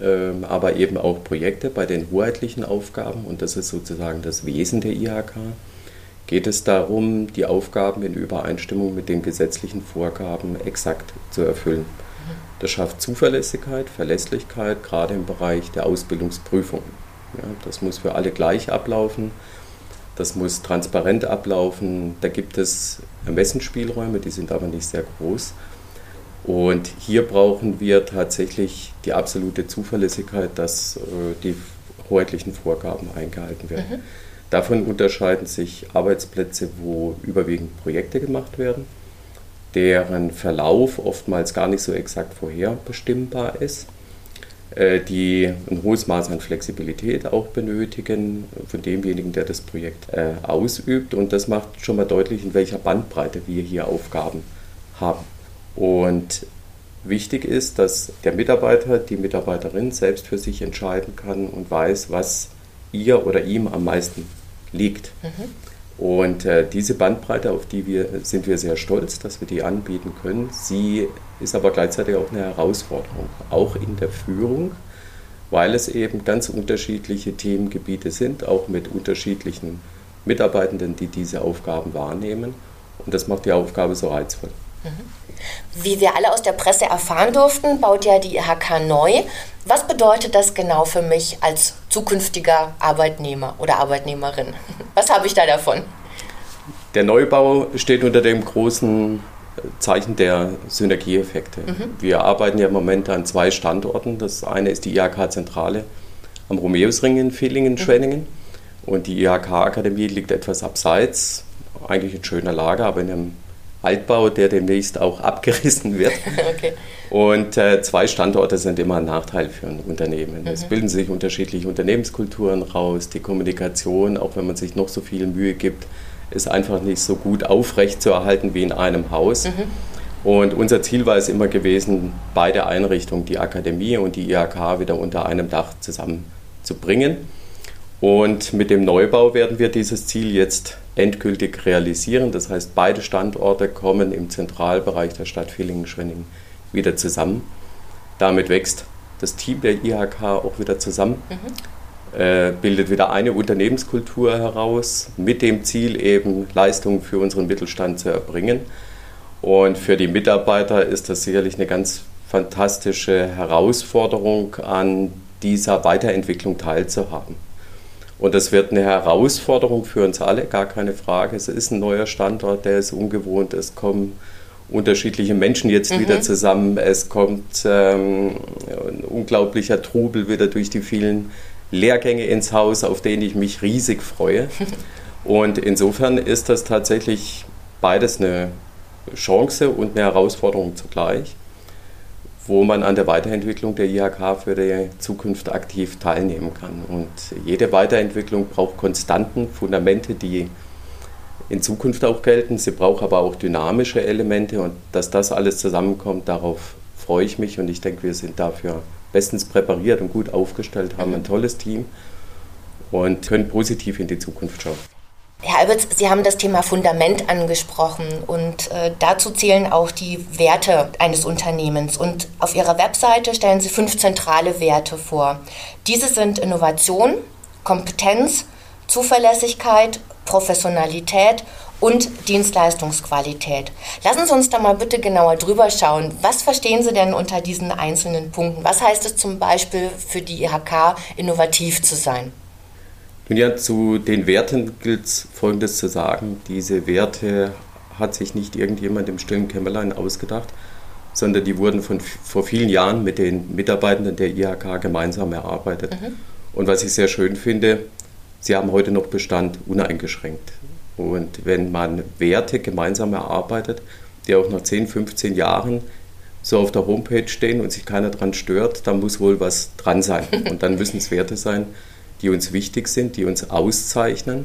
ähm, 0.00 0.44
aber 0.44 0.76
eben 0.76 0.96
auch 0.96 1.22
Projekte 1.22 1.68
bei 1.68 1.84
den 1.84 2.10
hoheitlichen 2.10 2.64
Aufgaben 2.64 3.26
und 3.26 3.42
das 3.42 3.56
ist 3.56 3.68
sozusagen 3.68 4.22
das 4.22 4.46
Wesen 4.46 4.80
der 4.80 4.92
IHK. 4.92 5.34
Geht 6.26 6.46
es 6.46 6.64
darum, 6.64 7.30
die 7.30 7.44
Aufgaben 7.44 8.02
in 8.02 8.14
Übereinstimmung 8.14 8.94
mit 8.94 9.10
den 9.10 9.20
gesetzlichen 9.20 9.82
Vorgaben 9.82 10.56
exakt 10.64 11.12
zu 11.30 11.42
erfüllen. 11.42 11.84
Das 12.60 12.70
schafft 12.70 13.02
Zuverlässigkeit, 13.02 13.90
Verlässlichkeit, 13.90 14.82
gerade 14.82 15.14
im 15.14 15.26
Bereich 15.26 15.70
der 15.72 15.84
Ausbildungsprüfung. 15.84 16.82
Ja, 17.36 17.44
das 17.64 17.82
muss 17.82 17.98
für 17.98 18.14
alle 18.14 18.30
gleich 18.30 18.72
ablaufen. 18.72 19.30
Das 20.16 20.36
muss 20.36 20.62
transparent 20.62 21.24
ablaufen. 21.24 22.16
Da 22.20 22.28
gibt 22.28 22.58
es 22.58 23.00
Ermessensspielräume, 23.26 24.20
die 24.20 24.30
sind 24.30 24.52
aber 24.52 24.66
nicht 24.66 24.86
sehr 24.86 25.04
groß. 25.18 25.52
Und 26.44 26.90
hier 26.98 27.26
brauchen 27.26 27.80
wir 27.80 28.06
tatsächlich 28.06 28.92
die 29.04 29.12
absolute 29.12 29.66
Zuverlässigkeit, 29.66 30.50
dass 30.54 30.96
äh, 30.96 31.00
die 31.42 31.54
hoheitlichen 32.08 32.54
Vorgaben 32.54 33.08
eingehalten 33.14 33.70
werden. 33.70 33.98
Mhm. 33.98 34.02
Davon 34.48 34.84
unterscheiden 34.84 35.46
sich 35.46 35.86
Arbeitsplätze, 35.92 36.70
wo 36.82 37.14
überwiegend 37.22 37.76
Projekte 37.82 38.20
gemacht 38.20 38.58
werden 38.58 38.86
deren 39.74 40.30
Verlauf 40.30 40.98
oftmals 40.98 41.54
gar 41.54 41.68
nicht 41.68 41.82
so 41.82 41.92
exakt 41.92 42.34
vorherbestimmbar 42.34 43.60
ist, 43.60 43.86
äh, 44.74 45.00
die 45.00 45.52
ein 45.70 45.82
hohes 45.82 46.06
Maß 46.06 46.30
an 46.30 46.40
Flexibilität 46.40 47.26
auch 47.26 47.48
benötigen 47.48 48.44
von 48.66 48.82
demjenigen, 48.82 49.32
der 49.32 49.44
das 49.44 49.60
Projekt 49.60 50.12
äh, 50.12 50.32
ausübt. 50.42 51.14
Und 51.14 51.32
das 51.32 51.48
macht 51.48 51.68
schon 51.80 51.96
mal 51.96 52.06
deutlich, 52.06 52.44
in 52.44 52.54
welcher 52.54 52.78
Bandbreite 52.78 53.42
wir 53.46 53.62
hier 53.62 53.86
Aufgaben 53.86 54.42
haben. 54.98 55.24
Und 55.76 56.46
wichtig 57.04 57.44
ist, 57.44 57.78
dass 57.78 58.12
der 58.24 58.32
Mitarbeiter, 58.32 58.98
die 58.98 59.16
Mitarbeiterin 59.16 59.92
selbst 59.92 60.26
für 60.26 60.38
sich 60.38 60.62
entscheiden 60.62 61.16
kann 61.16 61.46
und 61.46 61.70
weiß, 61.70 62.10
was 62.10 62.50
ihr 62.92 63.26
oder 63.26 63.44
ihm 63.44 63.68
am 63.68 63.84
meisten 63.84 64.26
liegt. 64.72 65.12
Mhm. 65.22 66.04
Und 66.04 66.46
äh, 66.46 66.66
diese 66.66 66.94
Bandbreite, 66.94 67.52
auf 67.52 67.66
die 67.66 67.86
wir 67.86 68.08
sind 68.22 68.46
wir 68.46 68.56
sehr 68.56 68.76
stolz, 68.76 69.18
dass 69.18 69.40
wir 69.40 69.46
die 69.46 69.62
anbieten 69.62 70.12
können. 70.22 70.48
Sie 70.50 71.06
ist 71.40 71.54
aber 71.54 71.70
gleichzeitig 71.72 72.16
auch 72.16 72.30
eine 72.30 72.40
Herausforderung, 72.40 73.28
auch 73.50 73.76
in 73.76 73.96
der 73.96 74.08
Führung, 74.08 74.72
weil 75.50 75.74
es 75.74 75.88
eben 75.88 76.24
ganz 76.24 76.48
unterschiedliche 76.48 77.36
Themengebiete 77.36 78.10
sind, 78.10 78.48
auch 78.48 78.68
mit 78.68 78.88
unterschiedlichen 78.88 79.80
Mitarbeitenden, 80.24 80.96
die 80.96 81.06
diese 81.06 81.42
Aufgaben 81.42 81.92
wahrnehmen. 81.92 82.54
Und 83.04 83.12
das 83.12 83.28
macht 83.28 83.44
die 83.44 83.52
Aufgabe 83.52 83.94
so 83.94 84.08
reizvoll. 84.08 84.50
Mhm. 84.84 85.82
Wie 85.82 86.00
wir 86.00 86.16
alle 86.16 86.32
aus 86.32 86.42
der 86.42 86.52
Presse 86.52 86.86
erfahren 86.86 87.32
durften, 87.32 87.80
baut 87.80 88.04
ja 88.04 88.18
die 88.18 88.36
IHK 88.36 88.86
neu. 88.86 89.22
Was 89.64 89.86
bedeutet 89.86 90.34
das 90.34 90.54
genau 90.54 90.84
für 90.84 91.02
mich 91.02 91.38
als 91.40 91.74
zukünftiger 91.88 92.74
Arbeitnehmer 92.78 93.54
oder 93.58 93.78
Arbeitnehmerin? 93.78 94.54
Was 94.94 95.10
habe 95.10 95.26
ich 95.26 95.34
da 95.34 95.46
davon? 95.46 95.82
Der 96.94 97.04
Neubau 97.04 97.68
steht 97.76 98.02
unter 98.04 98.20
dem 98.20 98.44
großen 98.44 99.22
Zeichen 99.78 100.16
der 100.16 100.50
Synergieeffekte. 100.68 101.60
Mhm. 101.60 101.96
Wir 102.00 102.22
arbeiten 102.22 102.58
ja 102.58 102.66
im 102.66 102.72
Moment 102.72 103.08
an 103.08 103.26
zwei 103.26 103.50
Standorten. 103.50 104.18
Das 104.18 104.44
eine 104.44 104.70
ist 104.70 104.84
die 104.84 104.96
IHK-Zentrale 104.96 105.84
am 106.48 106.58
Romeusring 106.58 107.16
in 107.18 107.30
Villingen-Schwenningen. 107.30 108.20
Mhm. 108.20 108.26
Und 108.86 109.06
die 109.06 109.22
IHK-Akademie 109.22 110.08
liegt 110.08 110.30
etwas 110.30 110.62
abseits, 110.62 111.44
eigentlich 111.86 112.14
in 112.14 112.24
schöner 112.24 112.52
Lage, 112.52 112.84
aber 112.84 113.02
in 113.02 113.10
einem 113.10 113.36
Altbau, 113.82 114.28
der 114.28 114.48
demnächst 114.48 115.00
auch 115.00 115.20
abgerissen 115.20 115.98
wird. 115.98 116.12
okay. 116.54 116.72
Und 117.08 117.56
äh, 117.56 117.82
zwei 117.82 118.06
Standorte 118.06 118.58
sind 118.58 118.78
immer 118.78 118.96
ein 118.96 119.04
Nachteil 119.04 119.48
für 119.48 119.66
ein 119.66 119.80
Unternehmen. 119.80 120.42
Mhm. 120.42 120.48
Es 120.48 120.64
bilden 120.64 120.88
sich 120.88 121.08
unterschiedliche 121.08 121.66
Unternehmenskulturen 121.66 122.62
raus. 122.62 123.08
Die 123.08 123.20
Kommunikation, 123.20 124.16
auch 124.16 124.36
wenn 124.36 124.46
man 124.46 124.56
sich 124.56 124.76
noch 124.76 124.88
so 124.88 125.00
viel 125.00 125.26
Mühe 125.26 125.54
gibt, 125.54 125.86
ist 126.30 126.48
einfach 126.48 126.80
nicht 126.82 127.00
so 127.00 127.16
gut 127.16 127.44
aufrecht 127.44 128.00
zu 128.00 128.10
erhalten 128.10 128.54
wie 128.54 128.62
in 128.62 128.72
einem 128.72 129.10
Haus. 129.10 129.46
Mhm. 129.46 129.52
Und 130.22 130.54
unser 130.54 130.82
Ziel 130.82 131.06
war 131.06 131.16
es 131.16 131.28
immer 131.28 131.48
gewesen, 131.48 132.12
beide 132.34 132.66
Einrichtungen, 132.66 133.24
die 133.24 133.38
Akademie 133.38 133.96
und 133.96 134.16
die 134.16 134.30
IHK, 134.30 134.78
wieder 134.78 134.98
unter 134.98 135.26
einem 135.26 135.48
Dach 135.48 135.72
zusammenzubringen. 135.80 137.16
Und 138.00 138.52
mit 138.52 138.70
dem 138.70 138.84
Neubau 138.84 139.34
werden 139.34 139.58
wir 139.58 139.70
dieses 139.70 140.06
Ziel 140.06 140.34
jetzt 140.34 140.76
endgültig 140.94 141.64
realisieren. 141.66 142.32
Das 142.32 142.50
heißt, 142.50 142.74
beide 142.74 143.02
Standorte 143.02 143.68
kommen 143.68 144.12
im 144.12 144.30
Zentralbereich 144.30 145.12
der 145.14 145.24
Stadt 145.24 145.50
Villingen-Schwenningen 145.50 146.26
wieder 146.72 146.96
zusammen. 146.96 147.42
Damit 148.18 148.48
wächst 148.48 148.84
das 149.20 149.36
Team 149.36 149.60
der 149.60 149.84
IHK 149.84 150.22
auch 150.22 150.58
wieder 150.58 150.78
zusammen, 150.78 151.22
mhm. 151.28 152.20
äh, 152.20 152.52
bildet 152.60 152.90
wieder 152.90 153.10
eine 153.10 153.32
Unternehmenskultur 153.32 154.36
heraus, 154.38 155.10
mit 155.16 155.42
dem 155.42 155.64
Ziel 155.64 156.00
eben 156.00 156.46
Leistungen 156.54 157.02
für 157.02 157.18
unseren 157.18 157.46
Mittelstand 157.46 157.98
zu 158.00 158.10
erbringen. 158.10 158.60
Und 159.42 159.78
für 159.78 159.96
die 159.96 160.08
Mitarbeiter 160.08 160.84
ist 160.84 161.08
das 161.08 161.22
sicherlich 161.22 161.54
eine 161.54 161.66
ganz 161.66 162.02
fantastische 162.28 163.26
Herausforderung, 163.26 164.56
an 164.56 165.12
dieser 165.42 165.84
Weiterentwicklung 165.84 166.58
teilzuhaben. 166.58 167.36
Und 168.20 168.34
das 168.34 168.52
wird 168.52 168.70
eine 168.70 168.82
Herausforderung 168.82 169.86
für 169.86 170.04
uns 170.04 170.20
alle, 170.20 170.44
gar 170.44 170.66
keine 170.66 170.92
Frage. 170.92 171.36
Es 171.36 171.48
ist 171.48 171.70
ein 171.70 171.80
neuer 171.80 172.06
Standort, 172.06 172.66
der 172.66 172.78
ist 172.78 172.92
ungewohnt. 172.92 173.54
Es 173.54 173.74
kommen 173.74 174.12
unterschiedliche 174.68 175.34
Menschen 175.34 175.70
jetzt 175.70 175.92
mhm. 175.92 176.00
wieder 176.00 176.20
zusammen. 176.20 176.76
Es 176.76 177.08
kommt 177.08 177.64
ähm, 177.64 178.36
ein 178.68 179.04
unglaublicher 179.04 179.80
Trubel 179.80 180.28
wieder 180.28 180.48
durch 180.48 180.68
die 180.68 180.82
vielen 180.82 181.30
Lehrgänge 181.70 182.26
ins 182.26 182.52
Haus, 182.52 182.84
auf 182.84 183.00
denen 183.00 183.22
ich 183.22 183.34
mich 183.34 183.62
riesig 183.62 184.02
freue. 184.02 184.48
Und 185.24 185.56
insofern 185.56 186.18
ist 186.18 186.50
das 186.50 186.64
tatsächlich 186.64 187.46
beides 187.80 188.20
eine 188.20 188.48
Chance 189.14 189.70
und 189.70 189.96
eine 189.96 190.04
Herausforderung 190.04 190.76
zugleich 190.76 191.34
wo 192.50 192.64
man 192.64 192.82
an 192.82 192.96
der 192.96 193.06
Weiterentwicklung 193.06 193.76
der 193.76 193.86
IHK 193.86 194.42
für 194.42 194.56
die 194.56 194.90
Zukunft 194.98 195.52
aktiv 195.52 196.00
teilnehmen 196.00 196.52
kann. 196.52 196.82
Und 196.88 197.08
jede 197.46 197.70
Weiterentwicklung 197.70 198.48
braucht 198.48 198.76
Konstanten, 198.76 199.48
Fundamente, 199.48 200.14
die 200.14 200.48
in 201.48 201.62
Zukunft 201.62 202.04
auch 202.04 202.22
gelten. 202.22 202.58
Sie 202.58 202.72
braucht 202.72 203.04
aber 203.04 203.20
auch 203.20 203.36
dynamische 203.36 204.04
Elemente 204.04 204.60
und 204.60 204.72
dass 204.90 205.10
das 205.10 205.30
alles 205.30 205.58
zusammenkommt, 205.58 206.28
darauf 206.28 206.74
freue 206.96 207.24
ich 207.24 207.38
mich 207.38 207.60
und 207.60 207.70
ich 207.70 207.80
denke, 207.80 208.02
wir 208.02 208.14
sind 208.14 208.40
dafür 208.40 208.82
bestens 209.12 209.44
präpariert 209.44 210.00
und 210.00 210.12
gut 210.12 210.34
aufgestellt, 210.34 210.96
haben 210.98 211.14
ein 211.14 211.22
tolles 211.22 211.56
Team 211.56 211.84
und 212.90 213.28
können 213.28 213.46
positiv 213.46 214.00
in 214.00 214.08
die 214.08 214.18
Zukunft 214.18 214.62
schauen. 214.62 214.99
Herr 215.42 215.60
Alberts, 215.60 215.88
Sie 215.96 216.10
haben 216.10 216.22
das 216.22 216.36
Thema 216.36 216.62
Fundament 216.62 217.30
angesprochen 217.30 218.06
und 218.26 218.70
äh, 218.72 218.92
dazu 218.98 219.30
zählen 219.30 219.72
auch 219.72 219.90
die 219.90 220.26
Werte 220.38 220.90
eines 220.98 221.24
Unternehmens. 221.24 221.96
Und 221.96 222.28
auf 222.38 222.54
Ihrer 222.54 222.76
Webseite 222.76 223.34
stellen 223.34 223.60
Sie 223.60 223.70
fünf 223.70 223.96
zentrale 223.96 224.60
Werte 224.60 224.98
vor. 224.98 225.40
Diese 225.86 226.08
sind 226.08 226.38
Innovation, 226.38 227.14
Kompetenz, 227.64 228.44
Zuverlässigkeit, 228.86 230.00
Professionalität 230.26 231.42
und 231.80 232.28
Dienstleistungsqualität. 232.28 233.72
Lassen 234.04 234.26
Sie 234.26 234.34
uns 234.34 234.50
da 234.50 234.58
mal 234.58 234.74
bitte 234.74 234.98
genauer 234.98 235.36
drüber 235.36 235.70
schauen. 235.70 236.14
Was 236.20 236.42
verstehen 236.42 236.82
Sie 236.82 236.92
denn 236.92 237.14
unter 237.14 237.40
diesen 237.40 237.72
einzelnen 237.72 238.30
Punkten? 238.30 238.62
Was 238.62 238.82
heißt 238.82 239.06
es 239.06 239.16
zum 239.16 239.38
Beispiel 239.38 239.88
für 239.88 240.20
die 240.20 240.44
IHK, 240.44 240.96
innovativ 241.16 241.82
zu 241.82 241.96
sein? 241.96 242.32
Nun 243.30 243.36
ja, 243.36 243.54
zu 243.54 243.98
den 243.98 244.26
Werten 244.26 244.72
gilt 244.82 245.04
es 245.04 245.28
Folgendes 245.32 245.76
zu 245.76 245.86
sagen. 245.86 246.40
Diese 246.48 246.88
Werte 246.88 247.52
hat 247.96 248.12
sich 248.12 248.34
nicht 248.34 248.56
irgendjemand 248.56 249.08
im 249.08 249.20
stillen 249.20 249.46
Kämmerlein 249.46 249.92
ausgedacht, 249.92 250.48
sondern 251.12 251.44
die 251.44 251.56
wurden 251.56 251.80
von, 251.80 252.00
vor 252.00 252.42
vielen 252.42 252.68
Jahren 252.68 253.04
mit 253.04 253.18
den 253.18 253.54
Mitarbeitenden 253.54 254.16
der 254.16 254.36
IHK 254.36 254.80
gemeinsam 254.80 255.32
erarbeitet. 255.32 255.92
Mhm. 255.92 256.16
Und 256.54 256.66
was 256.66 256.82
ich 256.82 256.92
sehr 256.92 257.06
schön 257.06 257.36
finde, 257.36 257.84
sie 258.40 258.56
haben 258.56 258.72
heute 258.72 258.90
noch 258.90 259.06
Bestand 259.06 259.58
uneingeschränkt. 259.64 260.50
Und 260.96 261.44
wenn 261.44 261.70
man 261.70 262.02
Werte 262.18 262.58
gemeinsam 262.58 263.14
erarbeitet, 263.14 263.80
die 264.26 264.34
auch 264.34 264.50
nach 264.50 264.62
10, 264.62 264.88
15 264.88 265.36
Jahren 265.36 265.82
so 266.42 266.58
auf 266.58 266.72
der 266.72 266.84
Homepage 266.84 267.28
stehen 267.28 267.60
und 267.60 267.70
sich 267.70 267.84
keiner 267.84 268.10
dran 268.10 268.34
stört, 268.34 268.88
dann 268.88 268.98
muss 268.98 269.20
wohl 269.20 269.38
was 269.38 269.70
dran 269.76 270.02
sein. 270.02 270.26
Und 270.50 270.64
dann 270.64 270.76
müssen 270.76 270.96
es 270.96 271.10
Werte 271.12 271.36
sein, 271.36 271.66
die 272.22 272.28
uns 272.28 272.52
wichtig 272.52 272.88
sind, 272.88 273.16
die 273.16 273.24
uns 273.24 273.50
auszeichnen. 273.50 274.44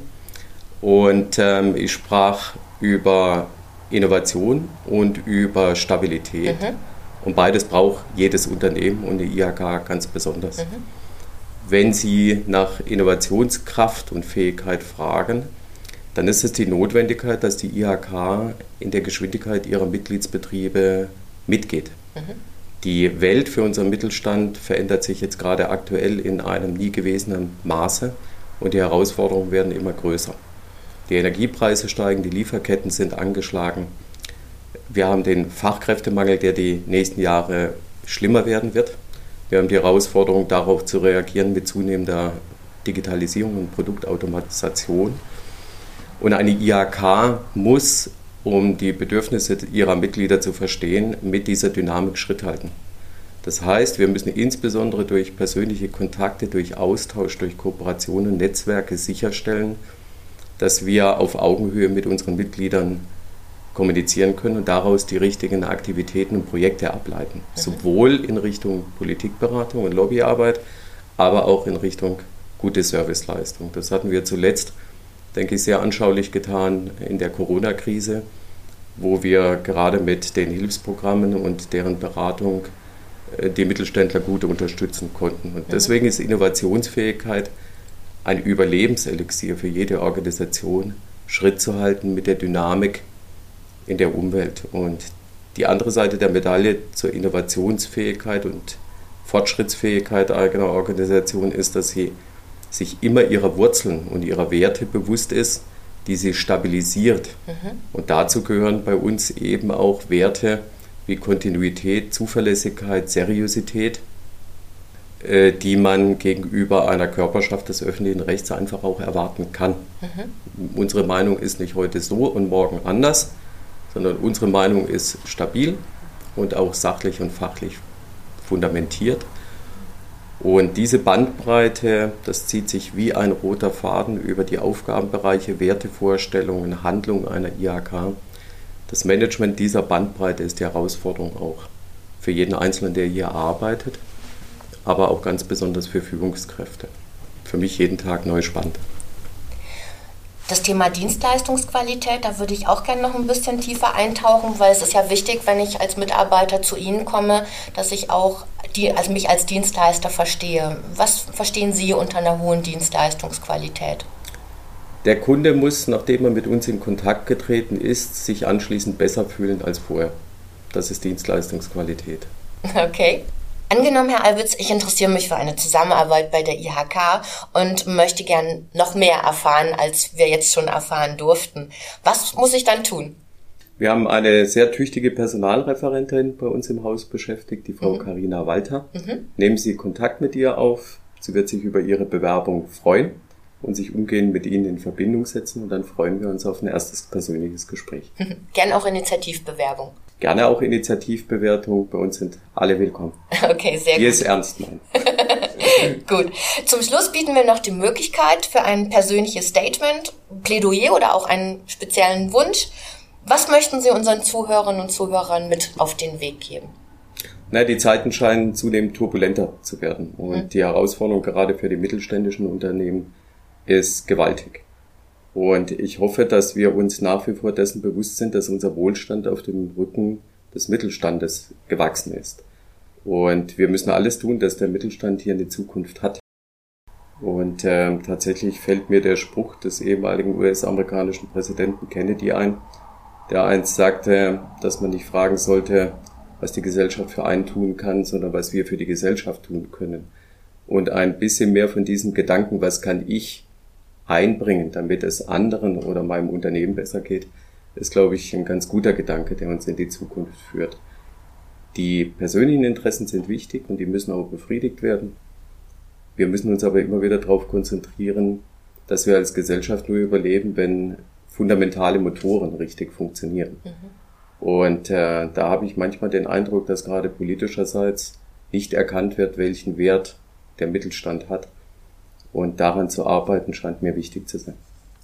Und 0.82 1.38
ähm, 1.40 1.76
ich 1.76 1.92
sprach 1.92 2.54
über 2.80 3.48
Innovation 3.90 4.70
und 4.86 5.26
über 5.26 5.76
Stabilität. 5.76 6.62
Mhm. 6.62 6.76
Und 7.24 7.36
beides 7.36 7.64
braucht 7.64 8.06
jedes 8.16 8.48
Unternehmen 8.48 9.04
und 9.04 9.18
die 9.18 9.40
IHK 9.40 9.86
ganz 9.88 10.08
besonders. 10.08 10.60
Mhm. 10.60 10.84
Wenn 11.68 11.94
Sie 11.94 12.44
nach 12.46 12.80
Innovationskraft 12.86 14.12
und 14.12 14.24
Fähigkeit 14.24 14.84
fragen, 14.84 15.44
dann 16.14 16.28
ist 16.28 16.44
es 16.44 16.54
die 16.54 16.68
Notwendigkeit, 16.68 17.44
dass 17.44 17.58
die 17.58 17.80
IHK 17.80 18.54
in 18.80 18.92
der 18.92 19.02
Geschwindigkeit 19.02 19.66
ihrer 19.66 19.86
Mitgliedsbetriebe 19.86 21.10
mitgeht. 21.48 21.90
Mhm. 22.14 22.55
Die 22.86 23.20
Welt 23.20 23.50
für 23.50 23.64
unseren 23.64 23.90
Mittelstand 23.90 24.60
verändert 24.60 25.04
sich 25.04 25.20
jetzt 25.20 25.40
gerade 25.40 25.70
aktuell 25.70 26.20
in 26.20 26.40
einem 26.40 26.76
nie 26.76 26.92
gewesenen 26.92 27.58
Maße 27.64 28.14
und 28.60 28.76
die 28.76 28.78
Herausforderungen 28.78 29.50
werden 29.50 29.72
immer 29.72 29.92
größer. 29.92 30.36
Die 31.10 31.16
Energiepreise 31.16 31.90
steigen, 31.90 32.22
die 32.22 32.30
Lieferketten 32.30 32.92
sind 32.92 33.16
angeschlagen. 33.16 33.88
Wir 34.90 35.08
haben 35.08 35.24
den 35.24 35.50
Fachkräftemangel, 35.50 36.38
der 36.38 36.54
die 36.54 36.84
nächsten 36.86 37.22
Jahre 37.22 37.74
schlimmer 38.06 38.46
werden 38.46 38.76
wird. 38.76 38.92
Wir 39.50 39.58
haben 39.58 39.68
die 39.68 39.76
Herausforderung, 39.76 40.48
darauf 40.48 40.86
zu 40.86 41.00
reagieren 41.00 41.54
mit 41.54 41.68
zunehmender 41.68 42.34
Digitalisierung 42.86 43.58
und 43.58 43.72
Produktautomatisation. 43.74 45.16
Und 46.20 46.34
eine 46.34 46.52
IHK 46.52 47.40
muss 47.56 48.12
um 48.46 48.78
die 48.78 48.94
Bedürfnisse 48.94 49.58
ihrer 49.74 49.96
Mitglieder 49.96 50.40
zu 50.40 50.54
verstehen, 50.54 51.18
mit 51.22 51.48
dieser 51.48 51.70
Dynamik 51.70 52.18
Schritt 52.18 52.44
halten. 52.44 52.70
Das 53.42 53.64
heißt, 53.64 54.00
wir 54.00 54.08
müssen 54.08 54.30
insbesondere 54.30 55.04
durch 55.04 55.36
persönliche 55.36 55.90
Kontakte, 55.90 56.48
durch 56.48 56.78
Austausch, 56.78 57.38
durch 57.38 57.58
Kooperationen 57.58 58.38
Netzwerke 58.38 58.98
sicherstellen, 58.98 59.76
dass 60.60 60.86
wir 60.86 61.20
auf 61.20 61.36
Augenhöhe 61.36 61.90
mit 61.90 62.06
unseren 62.06 62.38
Mitgliedern 62.38 63.02
kommunizieren 63.74 64.36
können 64.36 64.58
und 64.58 64.68
daraus 64.68 65.06
die 65.06 65.18
richtigen 65.18 65.64
Aktivitäten 65.64 66.38
und 66.38 66.50
Projekte 66.50 66.94
ableiten. 66.94 67.40
Mhm. 67.40 67.60
Sowohl 67.60 68.24
in 68.26 68.38
Richtung 68.38 68.86
Politikberatung 68.98 69.84
und 69.84 69.94
Lobbyarbeit, 69.94 70.60
aber 71.18 71.46
auch 71.46 71.68
in 71.68 71.76
Richtung 71.76 72.20
gute 72.58 72.84
Serviceleistung. 72.84 73.72
Das 73.74 73.92
hatten 73.92 74.12
wir 74.12 74.24
zuletzt 74.24 74.74
denke 75.36 75.56
ich, 75.56 75.64
sehr 75.64 75.82
anschaulich 75.82 76.32
getan 76.32 76.92
in 77.08 77.18
der 77.18 77.30
Corona-Krise, 77.30 78.24
wo 78.98 79.24
wir 79.24 79.58
gerade 79.58 80.00
mit 80.00 80.36
den 80.36 80.52
Hilfsprogrammen 80.52 81.36
und 81.36 81.74
deren 81.74 82.00
Beratung 82.00 82.66
äh, 83.38 83.50
die 83.50 83.66
Mittelständler 83.66 84.22
gut 84.22 84.44
unterstützen 84.44 85.12
konnten. 85.14 85.54
Und 85.56 85.66
deswegen 85.72 86.06
ist 86.06 86.20
Innovationsfähigkeit 86.20 87.50
ein 88.24 88.42
Überlebenselixier 88.42 89.56
für 89.56 89.68
jede 89.68 90.02
Organisation, 90.02 90.96
Schritt 91.28 91.62
zu 91.62 91.76
halten 91.76 92.14
mit 92.14 92.28
der 92.28 92.36
Dynamik 92.36 93.02
in 93.88 93.98
der 93.98 94.16
Umwelt. 94.16 94.64
Und 94.72 95.00
die 95.58 95.66
andere 95.66 95.92
Seite 95.92 96.18
der 96.18 96.30
Medaille 96.30 96.78
zur 96.94 97.14
Innovationsfähigkeit 97.14 98.46
und 98.46 98.78
Fortschrittsfähigkeit 99.26 100.32
eigener 100.32 100.68
Organisation 100.68 101.52
ist, 101.52 101.76
dass 101.76 101.90
sie 101.90 102.12
sich 102.78 102.98
immer 103.02 103.24
ihrer 103.24 103.58
Wurzeln 103.58 104.08
und 104.10 104.24
ihrer 104.24 104.52
Werte 104.52 104.86
bewusst 104.86 105.32
ist, 105.32 105.64
die 106.08 106.16
sie 106.16 106.34
stabilisiert. 106.34 107.30
Mhm. 107.48 107.72
Und 107.94 108.10
dazu 108.10 108.44
gehören 108.44 108.84
bei 108.84 108.96
uns 108.96 109.32
eben 109.32 109.72
auch 109.72 110.10
Werte 110.10 110.60
wie 111.08 111.16
Kontinuität, 111.16 112.14
Zuverlässigkeit, 112.14 113.10
Seriosität, 113.10 114.00
äh, 115.24 115.52
die 115.54 115.78
man 115.78 116.20
gegenüber 116.20 116.90
einer 116.90 117.08
Körperschaft 117.08 117.70
des 117.70 117.82
öffentlichen 117.82 118.22
Rechts 118.22 118.52
einfach 118.52 118.84
auch 118.84 119.00
erwarten 119.00 119.52
kann. 119.52 119.76
Mhm. 120.02 120.76
Unsere 120.76 121.06
Meinung 121.06 121.40
ist 121.40 121.60
nicht 121.60 121.76
heute 121.76 122.02
so 122.02 122.26
und 122.28 122.50
morgen 122.50 122.82
anders, 122.84 123.32
sondern 123.94 124.18
unsere 124.18 124.48
Meinung 124.48 124.88
ist 124.88 125.18
stabil 125.26 125.78
und 126.36 126.56
auch 126.56 126.74
sachlich 126.74 127.22
und 127.22 127.32
fachlich 127.32 127.78
fundamentiert. 128.48 129.26
Und 130.46 130.78
diese 130.78 131.00
Bandbreite, 131.00 132.12
das 132.24 132.46
zieht 132.46 132.70
sich 132.70 132.96
wie 132.96 133.16
ein 133.16 133.32
roter 133.32 133.72
Faden 133.72 134.22
über 134.22 134.44
die 134.44 134.60
Aufgabenbereiche, 134.60 135.60
Wertevorstellungen, 135.60 136.84
Handlungen 136.84 137.28
einer 137.28 137.50
IHK. 137.60 138.14
Das 138.88 139.06
Management 139.06 139.58
dieser 139.58 139.82
Bandbreite 139.82 140.44
ist 140.44 140.60
die 140.60 140.66
Herausforderung 140.66 141.36
auch 141.36 141.64
für 142.22 142.30
jeden 142.30 142.54
Einzelnen, 142.54 142.94
der 142.94 143.08
hier 143.08 143.32
arbeitet, 143.32 143.98
aber 144.86 145.10
auch 145.10 145.24
ganz 145.24 145.44
besonders 145.44 145.88
für 145.88 146.02
Führungskräfte. 146.04 146.90
Für 147.44 147.58
mich 147.58 147.80
jeden 147.80 147.98
Tag 147.98 148.28
neu 148.28 148.44
spannend. 148.44 148.78
Das 150.48 150.62
Thema 150.62 150.92
Dienstleistungsqualität, 150.92 152.24
da 152.24 152.38
würde 152.38 152.54
ich 152.54 152.68
auch 152.68 152.84
gerne 152.84 153.02
noch 153.02 153.16
ein 153.16 153.26
bisschen 153.26 153.60
tiefer 153.62 153.96
eintauchen, 153.96 154.60
weil 154.60 154.72
es 154.72 154.84
ist 154.84 154.94
ja 154.94 155.10
wichtig, 155.10 155.42
wenn 155.46 155.60
ich 155.60 155.82
als 155.82 155.98
Mitarbeiter 155.98 156.62
zu 156.62 156.76
Ihnen 156.76 157.04
komme, 157.04 157.48
dass 157.74 157.92
ich 157.92 158.12
auch 158.12 158.46
die, 158.76 158.92
also 158.92 159.12
mich 159.12 159.28
als 159.28 159.48
Dienstleister 159.48 160.10
verstehe. 160.10 160.78
Was 160.96 161.22
verstehen 161.34 161.74
Sie 161.74 161.94
unter 161.94 162.20
einer 162.20 162.38
hohen 162.40 162.62
Dienstleistungsqualität? 162.62 164.06
Der 165.06 165.20
Kunde 165.20 165.54
muss, 165.54 165.88
nachdem 165.88 166.26
er 166.26 166.32
mit 166.32 166.46
uns 166.46 166.68
in 166.68 166.80
Kontakt 166.80 167.26
getreten 167.26 167.80
ist, 167.80 168.26
sich 168.26 168.46
anschließend 168.46 169.00
besser 169.00 169.26
fühlen 169.26 169.64
als 169.64 169.80
vorher. 169.80 170.12
Das 170.74 170.92
ist 170.92 171.04
Dienstleistungsqualität. 171.04 172.28
Okay. 172.76 173.24
Angenommen, 173.70 174.10
Herr 174.10 174.24
Alwitz, 174.24 174.56
ich 174.60 174.70
interessiere 174.70 175.12
mich 175.12 175.28
für 175.28 175.36
eine 175.36 175.56
Zusammenarbeit 175.56 176.32
bei 176.32 176.44
der 176.44 176.60
IHK 176.60 177.22
und 177.54 177.88
möchte 177.88 178.24
gern 178.24 178.70
noch 178.74 178.94
mehr 178.94 179.18
erfahren, 179.18 179.74
als 179.78 180.18
wir 180.18 180.30
jetzt 180.30 180.54
schon 180.54 180.68
erfahren 180.68 181.18
durften. 181.18 181.70
Was 182.04 182.36
muss 182.36 182.54
ich 182.54 182.64
dann 182.64 182.84
tun? 182.84 183.16
Wir 183.78 183.90
haben 183.90 184.08
eine 184.08 184.46
sehr 184.46 184.72
tüchtige 184.72 185.12
Personalreferentin 185.12 186.38
bei 186.38 186.48
uns 186.48 186.70
im 186.70 186.84
Haus 186.84 187.06
beschäftigt, 187.06 187.68
die 187.68 187.74
Frau 187.74 187.98
Karina 187.98 188.44
mhm. 188.44 188.48
Walter. 188.48 188.86
Mhm. 188.94 189.32
Nehmen 189.36 189.58
Sie 189.58 189.76
Kontakt 189.76 190.22
mit 190.22 190.36
ihr 190.36 190.58
auf. 190.58 191.00
Sie 191.20 191.34
wird 191.34 191.50
sich 191.50 191.64
über 191.64 191.82
Ihre 191.82 192.06
Bewerbung 192.06 192.68
freuen 192.68 193.20
und 193.62 193.76
sich 193.76 193.94
umgehend 193.94 194.32
mit 194.32 194.46
Ihnen 194.46 194.66
in 194.66 194.80
Verbindung 194.80 195.26
setzen 195.26 195.64
und 195.64 195.70
dann 195.70 195.84
freuen 195.84 196.22
wir 196.22 196.30
uns 196.30 196.46
auf 196.46 196.62
ein 196.62 196.68
erstes 196.68 197.02
persönliches 197.02 197.68
Gespräch. 197.68 198.12
Gern 198.54 198.72
auch 198.72 198.86
Initiativbewerbung. 198.86 199.92
Gerne 200.20 200.48
auch 200.48 200.62
Initiativbewertung. 200.62 201.90
Bei 201.90 201.98
uns 201.98 202.18
sind 202.18 202.38
alle 202.54 202.80
willkommen. 202.80 203.14
Okay, 203.50 203.78
sehr 203.78 203.98
Die 203.98 204.00
gut. 204.00 204.00
Die 204.00 204.06
es 204.06 204.22
ernst 204.22 204.60
meinen. 204.60 204.80
gut. 206.08 206.32
Zum 206.66 206.82
Schluss 206.82 207.12
bieten 207.12 207.36
wir 207.36 207.46
noch 207.46 207.60
die 207.60 207.72
Möglichkeit 207.72 208.46
für 208.46 208.64
ein 208.64 208.90
persönliches 208.90 209.48
Statement, 209.48 210.14
Plädoyer 210.44 210.94
oder 210.94 211.14
auch 211.14 211.26
einen 211.26 211.62
speziellen 211.68 212.34
Wunsch. 212.34 212.70
Was 213.26 213.50
möchten 213.50 213.82
Sie 213.82 213.90
unseren 213.90 214.24
Zuhörerinnen 214.24 214.82
und 214.82 214.90
Zuhörern 214.90 215.50
mit 215.50 215.74
auf 215.78 215.96
den 215.96 216.20
Weg 216.20 216.40
geben? 216.42 216.70
Na, 217.52 217.64
die 217.64 217.78
Zeiten 217.78 218.12
scheinen 218.12 218.56
zunehmend 218.56 218.96
turbulenter 218.96 219.54
zu 219.62 219.82
werden. 219.82 220.14
Und 220.18 220.46
mhm. 220.46 220.50
die 220.50 220.64
Herausforderung 220.64 221.22
gerade 221.22 221.56
für 221.56 221.70
die 221.70 221.78
mittelständischen 221.78 222.48
Unternehmen 222.48 223.14
ist 223.66 224.08
gewaltig. 224.08 224.65
Und 225.36 225.72
ich 225.72 226.00
hoffe, 226.00 226.26
dass 226.26 226.56
wir 226.56 226.74
uns 226.74 227.02
nach 227.02 227.28
wie 227.28 227.34
vor 227.34 227.52
dessen 227.52 227.82
bewusst 227.82 228.16
sind, 228.16 228.34
dass 228.34 228.48
unser 228.48 228.78
Wohlstand 228.78 229.28
auf 229.28 229.42
dem 229.42 229.72
Rücken 229.78 230.22
des 230.54 230.70
Mittelstandes 230.70 231.54
gewachsen 231.68 232.14
ist. 232.14 232.46
Und 233.04 233.58
wir 233.58 233.68
müssen 233.68 233.90
alles 233.90 234.18
tun, 234.18 234.40
dass 234.40 234.56
der 234.56 234.70
Mittelstand 234.70 235.20
hier 235.20 235.34
eine 235.34 235.50
Zukunft 235.50 236.02
hat. 236.02 236.22
Und 237.20 237.66
äh, 237.66 237.98
tatsächlich 238.00 238.62
fällt 238.62 238.90
mir 238.90 239.02
der 239.02 239.18
Spruch 239.18 239.60
des 239.60 239.82
ehemaligen 239.82 240.38
US-amerikanischen 240.38 241.28
Präsidenten 241.28 241.90
Kennedy 241.90 242.32
ein, 242.32 242.58
der 243.30 243.44
einst 243.44 243.76
sagte, 243.76 244.40
dass 244.62 244.80
man 244.80 244.92
nicht 244.92 245.06
fragen 245.06 245.38
sollte, 245.38 245.92
was 246.40 246.54
die 246.54 246.62
Gesellschaft 246.62 247.12
für 247.12 247.26
einen 247.26 247.46
tun 247.46 247.76
kann, 247.76 248.06
sondern 248.06 248.32
was 248.32 248.54
wir 248.54 248.66
für 248.66 248.78
die 248.78 248.86
Gesellschaft 248.86 249.44
tun 249.44 249.70
können. 249.70 250.08
Und 250.66 250.90
ein 250.90 251.20
bisschen 251.20 251.52
mehr 251.52 251.68
von 251.68 251.84
diesem 251.84 252.14
Gedanken, 252.14 252.62
was 252.62 252.82
kann 252.82 253.04
ich 253.06 253.46
einbringen, 254.08 254.72
damit 254.72 255.04
es 255.04 255.28
anderen 255.28 255.78
oder 255.78 256.04
meinem 256.04 256.30
Unternehmen 256.30 256.76
besser 256.76 257.02
geht, 257.02 257.28
ist, 257.76 257.92
glaube 257.92 258.16
ich, 258.16 258.34
ein 258.36 258.46
ganz 258.46 258.70
guter 258.70 258.94
Gedanke, 258.94 259.36
der 259.36 259.50
uns 259.50 259.68
in 259.68 259.76
die 259.76 259.90
Zukunft 259.90 260.40
führt. 260.52 260.78
Die 261.76 262.06
persönlichen 262.06 262.64
Interessen 262.64 263.08
sind 263.08 263.28
wichtig 263.28 263.66
und 263.68 263.78
die 263.78 263.86
müssen 263.86 264.14
auch 264.14 264.28
befriedigt 264.28 264.82
werden. 264.82 265.16
Wir 266.16 266.28
müssen 266.28 266.52
uns 266.52 266.64
aber 266.64 266.80
immer 266.82 267.02
wieder 267.02 267.18
darauf 267.18 267.50
konzentrieren, 267.50 268.40
dass 268.88 269.08
wir 269.08 269.16
als 269.16 269.34
Gesellschaft 269.34 269.90
nur 269.90 269.98
überleben, 269.98 270.56
wenn 270.56 270.98
fundamentale 271.28 272.00
Motoren 272.00 272.56
richtig 272.56 272.94
funktionieren. 272.94 273.58
Mhm. 273.64 274.48
Und 274.48 274.90
äh, 274.90 275.28
da 275.34 275.50
habe 275.50 275.66
ich 275.66 275.76
manchmal 275.76 276.10
den 276.10 276.28
Eindruck, 276.28 276.68
dass 276.68 276.86
gerade 276.86 277.10
politischerseits 277.10 278.20
nicht 278.52 278.74
erkannt 278.74 279.18
wird, 279.18 279.38
welchen 279.38 279.78
Wert 279.78 280.18
der 280.60 280.68
Mittelstand 280.68 281.30
hat. 281.30 281.50
Und 282.36 282.60
daran 282.60 282.90
zu 282.90 283.08
arbeiten 283.08 283.54
scheint 283.54 283.82
mir 283.82 283.96
wichtig 283.96 284.28
zu 284.28 284.38
sein. 284.38 284.58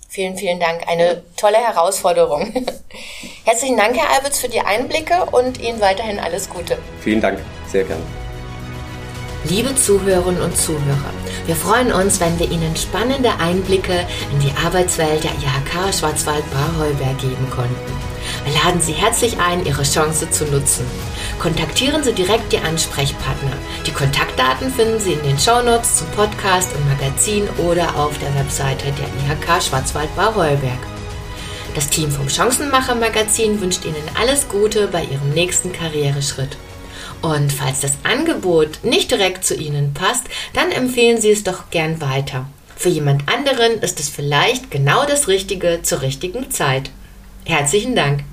Vielen, 0.10 0.36
vielen 0.36 0.60
Dank. 0.60 0.82
Eine 0.90 1.22
tolle 1.38 1.56
Herausforderung. 1.56 2.52
Herzlichen 3.46 3.78
Dank, 3.78 3.96
Herr 3.96 4.18
Albitz, 4.18 4.40
für 4.40 4.50
die 4.50 4.60
Einblicke 4.60 5.14
und 5.32 5.58
Ihnen 5.62 5.80
weiterhin 5.80 6.20
alles 6.20 6.50
Gute. 6.50 6.78
Vielen 7.00 7.22
Dank. 7.22 7.40
Sehr 7.68 7.86
gerne. 7.86 8.04
Liebe 9.46 9.74
Zuhörerinnen 9.74 10.42
und 10.42 10.58
Zuhörer, 10.58 11.14
wir 11.46 11.56
freuen 11.56 11.94
uns, 11.94 12.20
wenn 12.20 12.38
wir 12.38 12.52
Ihnen 12.52 12.76
spannende 12.76 13.32
Einblicke 13.40 14.06
in 14.34 14.40
die 14.42 14.52
Arbeitswelt 14.66 15.24
der 15.24 15.32
IHK 15.32 15.94
Schwarzwald-Barheuberg 15.94 17.18
geben 17.18 17.50
konnten. 17.50 18.12
Wir 18.44 18.54
laden 18.54 18.82
Sie 18.82 18.94
herzlich 18.94 19.40
ein, 19.40 19.66
Ihre 19.66 19.84
Chance 19.84 20.30
zu 20.30 20.46
nutzen. 20.46 20.86
Kontaktieren 21.40 22.04
Sie 22.04 22.14
direkt 22.14 22.52
die 22.52 22.60
Ansprechpartner. 22.60 23.54
Die 23.92 23.98
Kontaktdaten 23.98 24.72
finden 24.72 25.02
Sie 25.02 25.12
in 25.12 25.24
den 25.24 25.38
Shownotes 25.38 25.98
zum 25.98 26.08
Podcast 26.12 26.74
und 26.74 26.88
Magazin 26.88 27.44
oder 27.58 27.94
auf 27.98 28.18
der 28.20 28.34
Webseite 28.36 28.86
der 28.86 29.36
IHK 29.36 29.62
Schwarzwald-Barheuberg. 29.62 30.80
Das 31.76 31.90
Team 31.90 32.10
vom 32.10 32.30
Chancenmacher 32.30 32.96
Magazin 32.96 33.60
wünscht 33.60 33.84
Ihnen 33.84 34.04
alles 34.18 34.48
Gute 34.48 34.88
bei 34.88 35.04
Ihrem 35.04 35.32
nächsten 35.32 35.74
Karriereschritt. 35.74 36.56
Und 37.22 37.52
falls 37.52 37.82
das 37.82 37.98
Angebot 38.04 38.82
nicht 38.84 39.12
direkt 39.12 39.44
zu 39.44 39.56
Ihnen 39.56 39.94
passt, 39.94 40.24
dann 40.54 40.72
empfehlen 40.72 41.20
Sie 41.20 41.32
es 41.32 41.44
doch 41.44 41.70
gern 41.70 42.00
weiter. 42.00 42.46
Für 42.78 42.90
jemand 42.90 43.28
anderen 43.28 43.74
ist 43.82 44.00
es 44.00 44.08
vielleicht 44.08 44.72
genau 44.72 45.06
das 45.06 45.28
Richtige 45.28 45.82
zur 45.84 46.02
richtigen 46.02 46.50
Zeit. 46.50 46.92
Herzlichen 47.44 47.98
Dank. 47.98 48.24